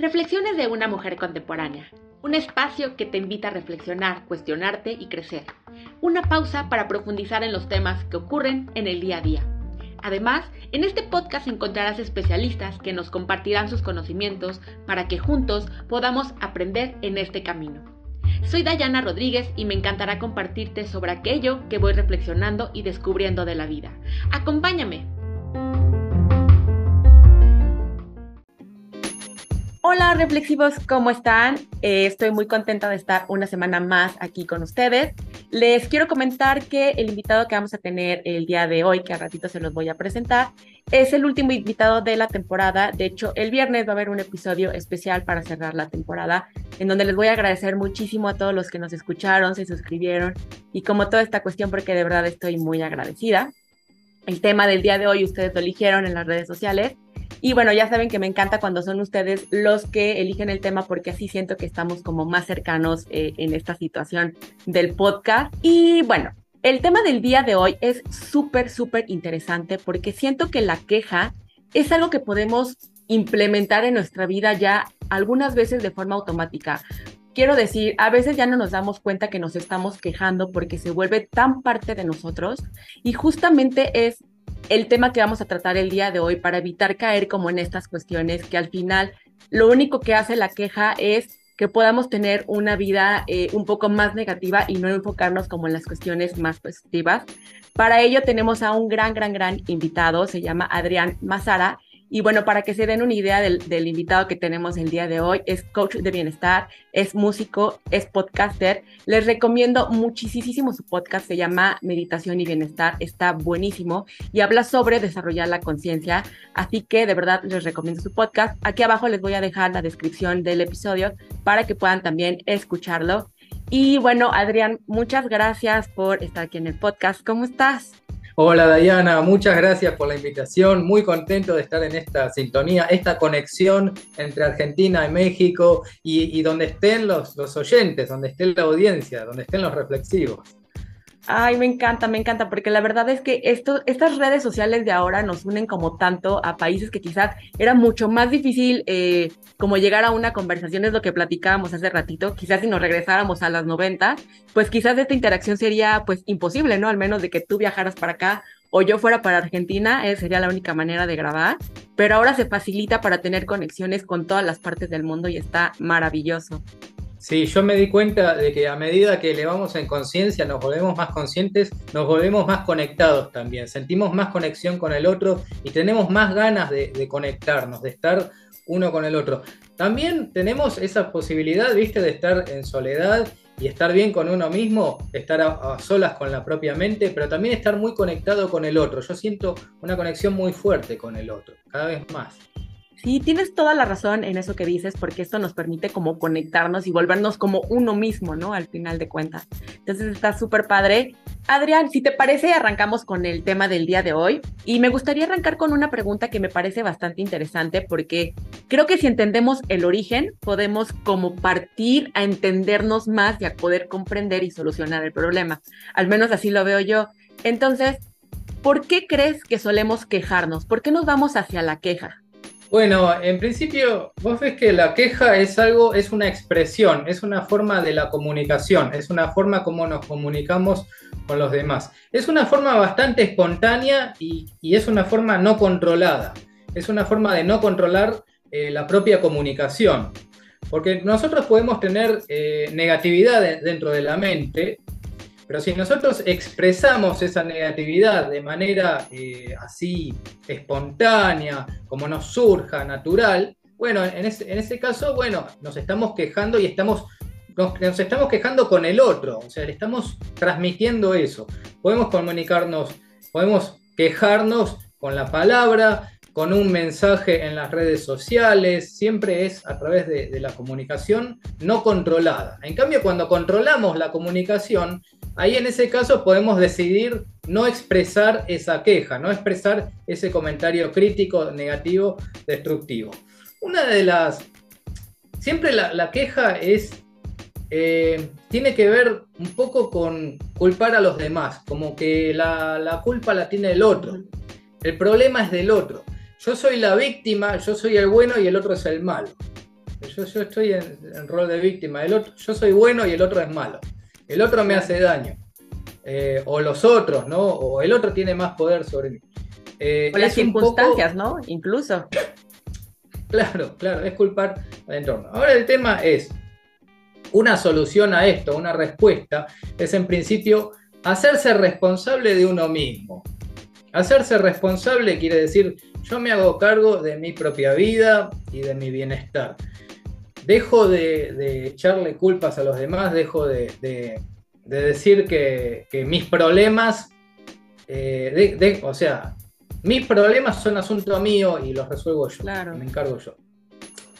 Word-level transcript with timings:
Reflexiones 0.00 0.56
de 0.56 0.66
una 0.66 0.88
mujer 0.88 1.16
contemporánea. 1.16 1.90
Un 2.22 2.34
espacio 2.34 2.96
que 2.96 3.04
te 3.04 3.18
invita 3.18 3.48
a 3.48 3.50
reflexionar, 3.50 4.24
cuestionarte 4.24 4.92
y 4.92 5.08
crecer. 5.08 5.44
Una 6.00 6.22
pausa 6.22 6.70
para 6.70 6.88
profundizar 6.88 7.42
en 7.42 7.52
los 7.52 7.68
temas 7.68 8.02
que 8.06 8.16
ocurren 8.16 8.70
en 8.74 8.86
el 8.86 9.00
día 9.00 9.18
a 9.18 9.20
día. 9.20 9.42
Además, 10.02 10.50
en 10.72 10.84
este 10.84 11.02
podcast 11.02 11.48
encontrarás 11.48 11.98
especialistas 11.98 12.78
que 12.78 12.94
nos 12.94 13.10
compartirán 13.10 13.68
sus 13.68 13.82
conocimientos 13.82 14.62
para 14.86 15.06
que 15.06 15.18
juntos 15.18 15.68
podamos 15.86 16.32
aprender 16.40 16.96
en 17.02 17.18
este 17.18 17.42
camino. 17.42 17.89
Soy 18.44 18.62
Dayana 18.62 19.00
Rodríguez 19.00 19.50
y 19.56 19.64
me 19.64 19.74
encantará 19.74 20.18
compartirte 20.18 20.86
sobre 20.86 21.12
aquello 21.12 21.68
que 21.68 21.78
voy 21.78 21.92
reflexionando 21.92 22.70
y 22.72 22.82
descubriendo 22.82 23.44
de 23.44 23.54
la 23.54 23.66
vida. 23.66 23.92
Acompáñame. 24.32 25.06
Hola 29.92 30.14
reflexivos, 30.14 30.74
¿cómo 30.86 31.10
están? 31.10 31.56
Eh, 31.82 32.06
estoy 32.06 32.30
muy 32.30 32.46
contenta 32.46 32.88
de 32.88 32.94
estar 32.94 33.24
una 33.26 33.48
semana 33.48 33.80
más 33.80 34.14
aquí 34.20 34.46
con 34.46 34.62
ustedes. 34.62 35.16
Les 35.50 35.88
quiero 35.88 36.06
comentar 36.06 36.62
que 36.62 36.90
el 36.90 37.08
invitado 37.08 37.48
que 37.48 37.56
vamos 37.56 37.74
a 37.74 37.78
tener 37.78 38.22
el 38.24 38.46
día 38.46 38.68
de 38.68 38.84
hoy, 38.84 39.02
que 39.02 39.14
a 39.14 39.18
ratito 39.18 39.48
se 39.48 39.58
los 39.58 39.74
voy 39.74 39.88
a 39.88 39.96
presentar, 39.96 40.50
es 40.92 41.12
el 41.12 41.24
último 41.24 41.50
invitado 41.50 42.02
de 42.02 42.16
la 42.16 42.28
temporada. 42.28 42.92
De 42.92 43.04
hecho, 43.04 43.32
el 43.34 43.50
viernes 43.50 43.84
va 43.84 43.88
a 43.88 43.94
haber 43.94 44.10
un 44.10 44.20
episodio 44.20 44.70
especial 44.70 45.24
para 45.24 45.42
cerrar 45.42 45.74
la 45.74 45.88
temporada, 45.88 46.46
en 46.78 46.86
donde 46.86 47.04
les 47.04 47.16
voy 47.16 47.26
a 47.26 47.32
agradecer 47.32 47.74
muchísimo 47.74 48.28
a 48.28 48.34
todos 48.34 48.54
los 48.54 48.70
que 48.70 48.78
nos 48.78 48.92
escucharon, 48.92 49.56
se 49.56 49.66
suscribieron 49.66 50.34
y 50.72 50.82
como 50.82 51.08
toda 51.08 51.24
esta 51.24 51.42
cuestión, 51.42 51.68
porque 51.68 51.94
de 51.94 52.04
verdad 52.04 52.24
estoy 52.28 52.58
muy 52.58 52.80
agradecida. 52.80 53.50
El 54.26 54.40
tema 54.40 54.68
del 54.68 54.82
día 54.82 54.98
de 54.98 55.08
hoy 55.08 55.24
ustedes 55.24 55.52
lo 55.52 55.58
eligieron 55.58 56.06
en 56.06 56.14
las 56.14 56.28
redes 56.28 56.46
sociales 56.46 56.94
y 57.40 57.52
bueno, 57.54 57.72
ya 57.72 57.88
saben 57.88 58.08
que 58.08 58.18
me 58.18 58.26
encanta 58.26 58.60
cuando 58.60 58.82
son 58.82 59.00
ustedes 59.00 59.46
los 59.50 59.86
que 59.86 60.20
eligen 60.20 60.50
el 60.50 60.60
tema 60.60 60.86
porque 60.86 61.10
así 61.10 61.28
siento 61.28 61.56
que 61.56 61.66
estamos 61.66 62.02
como 62.02 62.24
más 62.24 62.46
cercanos 62.46 63.06
eh, 63.10 63.32
en 63.38 63.54
esta 63.54 63.74
situación 63.74 64.36
del 64.66 64.94
podcast. 64.94 65.54
Y 65.62 66.02
bueno, 66.02 66.30
el 66.62 66.80
tema 66.80 67.02
del 67.02 67.22
día 67.22 67.42
de 67.42 67.54
hoy 67.54 67.76
es 67.80 68.02
súper, 68.10 68.68
súper 68.68 69.04
interesante 69.08 69.78
porque 69.78 70.12
siento 70.12 70.50
que 70.50 70.60
la 70.60 70.76
queja 70.76 71.34
es 71.72 71.90
algo 71.92 72.10
que 72.10 72.20
podemos 72.20 72.76
implementar 73.06 73.84
en 73.84 73.94
nuestra 73.94 74.26
vida 74.26 74.52
ya 74.52 74.86
algunas 75.08 75.54
veces 75.54 75.82
de 75.82 75.90
forma 75.90 76.16
automática. 76.16 76.82
Quiero 77.34 77.56
decir, 77.56 77.94
a 77.98 78.10
veces 78.10 78.36
ya 78.36 78.46
no 78.46 78.56
nos 78.56 78.72
damos 78.72 79.00
cuenta 79.00 79.30
que 79.30 79.38
nos 79.38 79.56
estamos 79.56 79.98
quejando 79.98 80.50
porque 80.50 80.78
se 80.78 80.90
vuelve 80.90 81.20
tan 81.20 81.62
parte 81.62 81.94
de 81.94 82.04
nosotros 82.04 82.62
y 83.02 83.12
justamente 83.12 84.06
es 84.06 84.22
el 84.68 84.86
tema 84.88 85.12
que 85.12 85.20
vamos 85.20 85.40
a 85.40 85.46
tratar 85.46 85.76
el 85.76 85.90
día 85.90 86.10
de 86.10 86.20
hoy 86.20 86.36
para 86.36 86.58
evitar 86.58 86.96
caer 86.96 87.28
como 87.28 87.50
en 87.50 87.58
estas 87.58 87.88
cuestiones 87.88 88.44
que 88.44 88.56
al 88.56 88.68
final 88.68 89.12
lo 89.50 89.68
único 89.68 90.00
que 90.00 90.14
hace 90.14 90.36
la 90.36 90.48
queja 90.48 90.94
es 90.98 91.38
que 91.56 91.68
podamos 91.68 92.08
tener 92.08 92.44
una 92.46 92.76
vida 92.76 93.24
eh, 93.26 93.48
un 93.52 93.66
poco 93.66 93.90
más 93.90 94.14
negativa 94.14 94.64
y 94.66 94.78
no 94.78 94.88
enfocarnos 94.88 95.46
como 95.46 95.66
en 95.66 95.74
las 95.74 95.84
cuestiones 95.84 96.38
más 96.38 96.58
positivas. 96.58 97.24
Para 97.74 98.00
ello 98.00 98.22
tenemos 98.22 98.62
a 98.62 98.72
un 98.72 98.88
gran, 98.88 99.12
gran, 99.12 99.34
gran 99.34 99.60
invitado, 99.66 100.26
se 100.26 100.40
llama 100.40 100.66
Adrián 100.70 101.18
Mazara, 101.20 101.78
y 102.10 102.22
bueno, 102.22 102.44
para 102.44 102.62
que 102.62 102.74
se 102.74 102.86
den 102.86 103.02
una 103.02 103.14
idea 103.14 103.40
del, 103.40 103.86
invitado 103.86 104.26
que 104.26 104.34
tenemos 104.34 104.76
el 104.76 104.90
día 104.90 105.06
de 105.06 105.20
hoy, 105.20 105.42
es 105.46 105.62
coach 105.62 105.94
de 105.94 106.10
bienestar, 106.10 106.68
es 106.92 107.14
músico, 107.14 107.80
es 107.92 108.06
podcaster. 108.06 108.82
Les 109.06 109.26
recomiendo 109.26 109.88
muchísimo 109.90 110.72
su 110.72 110.82
podcast, 110.82 111.28
se 111.28 111.36
llama 111.36 111.78
Meditación 111.82 112.40
y 112.40 112.44
Bienestar, 112.44 112.96
está 112.98 113.32
buenísimo 113.32 114.06
y 114.32 114.40
habla 114.40 114.64
sobre 114.64 114.98
desarrollar 114.98 115.46
la 115.46 115.60
conciencia. 115.60 116.24
Así 116.52 116.82
que 116.82 117.06
de 117.06 117.14
verdad 117.14 117.44
les 117.44 117.62
recomiendo 117.62 118.02
su 118.02 118.12
podcast. 118.12 118.58
Aquí 118.62 118.82
abajo 118.82 119.06
les 119.08 119.20
voy 119.20 119.34
a 119.34 119.40
dejar 119.40 119.70
la 119.70 119.80
descripción 119.80 120.42
del 120.42 120.62
episodio 120.62 121.14
para 121.44 121.64
que 121.64 121.76
puedan 121.76 122.02
también 122.02 122.38
escucharlo. 122.46 123.30
Y 123.70 123.98
bueno, 123.98 124.32
Adrián, 124.32 124.80
muchas 124.88 125.28
gracias 125.28 125.86
por 125.86 126.24
estar 126.24 126.46
aquí 126.46 126.58
en 126.58 126.66
el 126.66 126.76
podcast. 126.76 127.24
¿Cómo 127.24 127.44
estás? 127.44 127.92
Hola 128.36 128.66
Dayana, 128.66 129.20
muchas 129.22 129.56
gracias 129.56 129.94
por 129.96 130.06
la 130.06 130.14
invitación. 130.14 130.86
Muy 130.86 131.02
contento 131.02 131.56
de 131.56 131.62
estar 131.62 131.82
en 131.82 131.96
esta 131.96 132.30
sintonía, 132.30 132.84
esta 132.84 133.18
conexión 133.18 133.92
entre 134.16 134.44
Argentina 134.44 135.04
y 135.06 135.10
México 135.10 135.82
y, 136.02 136.40
donde 136.42 136.66
estén 136.66 137.08
los, 137.08 137.36
los 137.36 137.56
oyentes, 137.56 138.08
donde 138.08 138.28
esté 138.28 138.46
la 138.46 138.62
audiencia, 138.62 139.24
donde 139.24 139.42
estén 139.42 139.62
los 139.62 139.74
reflexivos. 139.74 140.59
Ay, 141.26 141.58
me 141.58 141.66
encanta, 141.66 142.08
me 142.08 142.18
encanta, 142.18 142.48
porque 142.48 142.70
la 142.70 142.80
verdad 142.80 143.08
es 143.10 143.20
que 143.20 143.42
esto, 143.44 143.82
estas 143.86 144.16
redes 144.16 144.42
sociales 144.42 144.84
de 144.86 144.92
ahora 144.92 145.22
nos 145.22 145.44
unen 145.44 145.66
como 145.66 145.98
tanto 145.98 146.44
a 146.44 146.56
países 146.56 146.90
que 146.90 147.00
quizás 147.00 147.36
era 147.58 147.74
mucho 147.74 148.08
más 148.08 148.30
difícil 148.30 148.82
eh, 148.86 149.30
como 149.58 149.76
llegar 149.76 150.04
a 150.04 150.12
una 150.12 150.32
conversación, 150.32 150.86
es 150.86 150.92
lo 150.92 151.02
que 151.02 151.12
platicábamos 151.12 151.74
hace 151.74 151.90
ratito, 151.90 152.34
quizás 152.34 152.62
si 152.62 152.66
nos 152.66 152.80
regresáramos 152.80 153.42
a 153.42 153.50
las 153.50 153.66
90, 153.66 154.16
pues 154.54 154.70
quizás 154.70 154.96
esta 154.96 155.12
interacción 155.12 155.58
sería 155.58 156.04
pues 156.06 156.22
imposible, 156.24 156.78
¿no? 156.78 156.88
Al 156.88 156.96
menos 156.96 157.20
de 157.20 157.28
que 157.28 157.40
tú 157.40 157.58
viajaras 157.58 157.94
para 157.94 158.12
acá 158.12 158.42
o 158.70 158.82
yo 158.82 158.98
fuera 158.98 159.20
para 159.20 159.38
Argentina, 159.38 160.08
eh, 160.08 160.16
sería 160.16 160.40
la 160.40 160.48
única 160.48 160.74
manera 160.74 161.06
de 161.06 161.16
grabar, 161.16 161.58
pero 161.96 162.14
ahora 162.14 162.34
se 162.34 162.46
facilita 162.46 163.00
para 163.02 163.20
tener 163.20 163.44
conexiones 163.44 164.04
con 164.04 164.26
todas 164.26 164.44
las 164.44 164.58
partes 164.58 164.88
del 164.88 165.02
mundo 165.02 165.28
y 165.28 165.36
está 165.36 165.72
maravilloso. 165.78 166.62
Sí, 167.20 167.44
yo 167.44 167.62
me 167.62 167.76
di 167.76 167.90
cuenta 167.90 168.34
de 168.34 168.50
que 168.50 168.66
a 168.66 168.76
medida 168.76 169.20
que 169.20 169.32
elevamos 169.32 169.76
en 169.76 169.86
conciencia, 169.86 170.46
nos 170.46 170.58
volvemos 170.58 170.96
más 170.96 171.10
conscientes, 171.10 171.70
nos 171.92 172.06
volvemos 172.06 172.46
más 172.46 172.64
conectados 172.64 173.30
también, 173.30 173.68
sentimos 173.68 174.14
más 174.14 174.28
conexión 174.28 174.78
con 174.78 174.94
el 174.94 175.04
otro 175.04 175.44
y 175.62 175.70
tenemos 175.70 176.08
más 176.08 176.34
ganas 176.34 176.70
de, 176.70 177.06
conectarnos, 177.08 177.82
de 177.82 177.90
estar 177.90 178.30
uno 178.66 178.90
con 178.90 179.04
el 179.04 179.14
otro. 179.16 179.42
También 179.76 180.32
tenemos 180.32 180.78
esa 180.78 181.12
posibilidad, 181.12 181.74
viste, 181.74 182.00
de 182.00 182.08
estar 182.08 182.48
en 182.48 182.64
soledad 182.64 183.28
y 183.58 183.66
estar 183.66 183.92
bien 183.92 184.12
con 184.12 184.30
uno 184.30 184.48
mismo, 184.48 185.06
estar 185.12 185.42
a, 185.42 185.78
solas 185.78 186.14
con 186.14 186.32
la 186.32 186.42
propia 186.42 186.74
mente, 186.74 187.10
pero 187.10 187.28
también 187.28 187.54
estar 187.54 187.76
muy 187.76 187.92
conectado 187.92 188.48
con 188.48 188.64
el 188.64 188.78
otro. 188.78 189.02
Yo 189.02 189.14
siento 189.14 189.54
una 189.82 189.94
conexión 189.94 190.32
muy 190.32 190.54
fuerte 190.54 190.96
con 190.96 191.16
el 191.16 191.28
otro, 191.28 191.54
cada 191.70 191.84
vez 191.84 192.10
más. 192.14 192.49
Sí, 193.02 193.18
tienes 193.18 193.54
toda 193.54 193.74
la 193.74 193.86
razón 193.86 194.24
en 194.24 194.36
eso 194.36 194.54
que 194.54 194.66
dices, 194.66 194.92
porque 194.98 195.22
esto 195.22 195.38
nos 195.38 195.54
permite 195.54 195.88
como 195.88 196.18
conectarnos 196.18 196.86
y 196.86 196.90
volvernos 196.90 197.38
como 197.38 197.62
uno 197.70 197.94
mismo, 197.94 198.36
¿no? 198.36 198.52
Al 198.52 198.66
final 198.66 198.98
de 198.98 199.08
cuentas. 199.08 199.48
Entonces 199.78 200.12
está 200.12 200.38
súper 200.38 200.66
padre. 200.66 201.14
Adrián, 201.48 201.90
si 201.90 202.02
te 202.02 202.12
parece, 202.12 202.52
arrancamos 202.52 203.06
con 203.06 203.24
el 203.24 203.42
tema 203.42 203.68
del 203.68 203.86
día 203.86 204.02
de 204.02 204.12
hoy. 204.12 204.42
Y 204.66 204.80
me 204.80 204.90
gustaría 204.90 205.24
arrancar 205.24 205.56
con 205.56 205.72
una 205.72 205.90
pregunta 205.90 206.28
que 206.28 206.40
me 206.40 206.50
parece 206.50 206.82
bastante 206.82 207.22
interesante, 207.22 207.80
porque 207.80 208.34
creo 208.68 208.86
que 208.86 208.98
si 208.98 209.06
entendemos 209.06 209.60
el 209.68 209.86
origen, 209.86 210.32
podemos 210.38 210.92
como 211.02 211.34
partir 211.36 212.10
a 212.12 212.22
entendernos 212.22 213.08
más 213.08 213.40
y 213.40 213.46
a 213.46 213.54
poder 213.54 213.88
comprender 213.88 214.44
y 214.44 214.50
solucionar 214.50 215.04
el 215.04 215.12
problema. 215.12 215.62
Al 215.94 216.06
menos 216.06 216.32
así 216.32 216.50
lo 216.50 216.64
veo 216.64 216.80
yo. 216.80 217.08
Entonces, 217.44 217.96
¿por 218.62 218.86
qué 218.86 219.06
crees 219.06 219.42
que 219.42 219.58
solemos 219.58 220.04
quejarnos? 220.04 220.66
¿Por 220.66 220.82
qué 220.82 220.90
nos 220.90 221.06
vamos 221.06 221.36
hacia 221.36 221.62
la 221.62 221.80
queja? 221.80 222.20
Bueno, 222.70 223.20
en 223.20 223.40
principio, 223.40 224.12
vos 224.22 224.38
ves 224.38 224.56
que 224.56 224.72
la 224.72 224.94
queja 224.94 225.36
es 225.36 225.58
algo, 225.58 225.92
es 225.92 226.12
una 226.12 226.28
expresión, 226.28 227.02
es 227.08 227.24
una 227.24 227.42
forma 227.42 227.82
de 227.82 227.92
la 227.92 228.08
comunicación, 228.10 228.94
es 228.94 229.10
una 229.10 229.32
forma 229.32 229.64
como 229.64 229.88
nos 229.88 230.06
comunicamos 230.06 230.86
con 231.26 231.40
los 231.40 231.50
demás. 231.50 231.90
Es 232.12 232.28
una 232.28 232.46
forma 232.46 232.76
bastante 232.76 233.22
espontánea 233.22 234.14
y, 234.20 234.46
es 234.62 234.86
una 234.86 235.04
forma 235.04 235.36
no 235.36 235.58
controlada. 235.58 236.32
Es 236.72 236.88
una 236.88 237.04
forma 237.04 237.34
de 237.34 237.42
no 237.42 237.60
controlar 237.60 238.22
eh, 238.52 238.70
la 238.70 238.86
propia 238.86 239.20
comunicación. 239.20 240.12
Porque 240.68 241.02
nosotros 241.02 241.46
podemos 241.46 241.80
tener 241.80 242.22
eh, 242.28 242.70
negatividad 242.72 243.42
dentro 243.62 243.90
de 243.90 244.02
la 244.02 244.16
mente, 244.16 244.78
pero 245.50 245.60
si 245.60 245.74
nosotros 245.74 246.22
expresamos 246.26 247.22
esa 247.22 247.42
negatividad 247.42 248.30
de 248.30 248.40
manera 248.40 249.08
eh, 249.10 249.52
así 249.58 250.14
espontánea, 250.46 251.66
como 251.88 252.06
nos 252.06 252.26
surja, 252.26 252.84
natural, 252.84 253.56
bueno, 253.76 254.04
en 254.04 254.26
ese, 254.26 254.78
caso, 254.78 255.16
bueno, 255.16 255.48
nos 255.60 255.76
estamos 255.76 256.14
quejando 256.14 256.56
y 256.60 256.66
estamos 256.66 257.02
nos, 257.56 257.80
nos, 257.80 257.98
estamos 257.98 258.28
quejando 258.28 258.68
con 258.68 258.84
el 258.84 259.00
otro, 259.00 259.40
o 259.40 259.50
sea, 259.50 259.64
le 259.64 259.72
estamos 259.72 260.18
transmitiendo 260.34 261.14
eso. 261.14 261.48
Podemos 261.82 262.10
comunicarnos, 262.10 262.94
podemos 263.32 263.74
quejarnos 263.96 264.76
con 265.00 265.16
la 265.16 265.32
palabra, 265.32 266.12
con 266.32 266.52
un 266.52 266.70
mensaje 266.70 267.44
en 267.44 267.54
las 267.54 267.70
redes 267.70 268.04
sociales, 268.04 268.96
siempre 268.96 269.46
es 269.46 269.66
a 269.66 269.78
través 269.78 270.06
de, 270.06 270.40
la 270.40 270.52
comunicación 270.54 271.40
no 271.60 271.82
controlada. 271.82 272.58
En 272.62 272.74
cambio, 272.74 273.02
cuando 273.02 273.28
controlamos 273.28 273.98
la 273.98 274.10
comunicación, 274.10 275.02
ahí 275.36 275.56
en 275.56 275.66
ese 275.66 275.90
caso 275.90 276.24
podemos 276.24 276.58
decidir 276.58 277.24
no 277.46 277.66
expresar 277.66 278.44
esa 278.48 278.82
queja, 278.82 279.18
no 279.18 279.30
expresar 279.30 279.90
ese 280.06 280.30
comentario 280.30 280.92
crítico, 280.92 281.50
negativo, 281.50 282.16
destructivo. 282.46 283.10
Una 283.60 283.84
de 283.84 284.04
las... 284.04 284.44
Siempre 285.40 285.72
la, 285.72 286.10
queja 286.10 286.52
es 286.52 287.02
eh, 287.70 288.30
tiene 288.48 288.74
que 288.74 288.88
ver 288.88 289.22
un 289.38 289.48
poco 289.54 289.90
con 289.90 290.38
culpar 290.58 290.94
a 290.94 291.00
los 291.00 291.16
demás, 291.16 291.62
como 291.66 291.94
que 291.96 292.34
la, 292.34 293.00
culpa 293.04 293.32
la 293.32 293.48
tiene 293.48 293.72
el 293.72 293.82
otro. 293.82 294.18
El 294.82 294.98
problema 294.98 295.44
es 295.44 295.50
del 295.50 295.70
otro. 295.70 296.04
Yo 296.40 296.56
soy 296.56 296.76
la 296.76 296.94
víctima, 296.94 297.58
yo 297.58 297.74
soy 297.74 297.98
el 297.98 298.08
bueno 298.08 298.38
y 298.40 298.46
el 298.46 298.56
otro 298.56 298.72
es 298.72 298.86
el 298.86 299.02
malo. 299.02 299.28
Yo, 300.16 300.22
estoy 300.22 300.72
en, 300.72 301.28
rol 301.28 301.46
de 301.46 301.60
víctima, 301.60 302.02
el 302.02 302.14
otro, 302.14 302.34
yo 302.34 302.54
soy 302.54 302.72
bueno 302.72 303.06
y 303.06 303.10
el 303.10 303.20
otro 303.20 303.42
es 303.42 303.50
malo. 303.50 303.78
El 304.26 304.40
otro 304.40 304.64
me 304.64 304.74
hace 304.74 304.98
daño. 305.00 305.36
Eh, 306.02 306.42
o 306.46 306.60
los 306.60 306.82
otros, 306.86 307.28
¿no? 307.28 307.40
O 307.40 307.82
el 307.82 307.92
otro 307.92 308.14
tiene 308.14 308.34
más 308.34 308.52
poder 308.52 308.84
sobre 308.84 309.10
mí. 309.10 309.18
Eh, 309.78 310.10
o 310.14 310.18
las 310.18 310.32
circunstancias, 310.32 311.14
¿no? 311.14 311.36
Incluso. 311.46 312.08
Claro, 313.28 313.76
claro, 313.76 314.02
es 314.02 314.14
culpar 314.14 314.64
al 314.88 314.94
entorno. 314.94 315.28
Ahora 315.32 315.52
el 315.52 315.66
tema 315.66 316.02
es, 316.02 316.30
una 317.32 317.58
solución 317.58 318.14
a 318.14 318.26
esto, 318.26 318.56
una 318.56 318.72
respuesta, 318.72 319.46
es 319.76 319.92
en 319.92 320.06
principio 320.06 320.72
hacerse 321.04 321.52
responsable 321.52 322.34
de 322.34 322.46
uno 322.46 322.66
mismo. 322.66 323.22
Hacerse 323.92 324.38
responsable 324.38 325.18
quiere 325.18 325.36
decir, 325.36 325.76
yo 326.04 326.20
me 326.20 326.30
hago 326.30 326.58
cargo 326.58 327.02
de 327.02 327.16
mi 327.16 327.32
propia 327.32 327.74
vida 327.74 328.30
y 328.52 328.60
de 328.60 328.74
mi 328.74 328.90
bienestar. 328.90 329.56
Dejo 330.46 330.88
de, 330.88 331.66
echarle 331.66 332.16
culpas 332.16 332.58
a 332.58 332.64
los 332.64 332.78
demás, 332.78 333.12
dejo 333.12 333.46
de, 333.46 334.20
decir 334.64 335.26
que, 335.26 335.86
mis 336.06 336.24
problemas, 336.26 337.10
eh, 337.88 338.80
o 338.82 338.94
sea, 338.94 339.34
mis 339.82 340.06
problemas 340.06 340.62
son 340.62 340.76
asunto 340.76 341.18
mío 341.18 341.58
y 341.62 341.72
los 341.72 341.88
resuelvo 341.88 342.28
yo, 342.28 342.44
me 342.76 342.84
encargo 342.84 343.18
yo. 343.18 343.34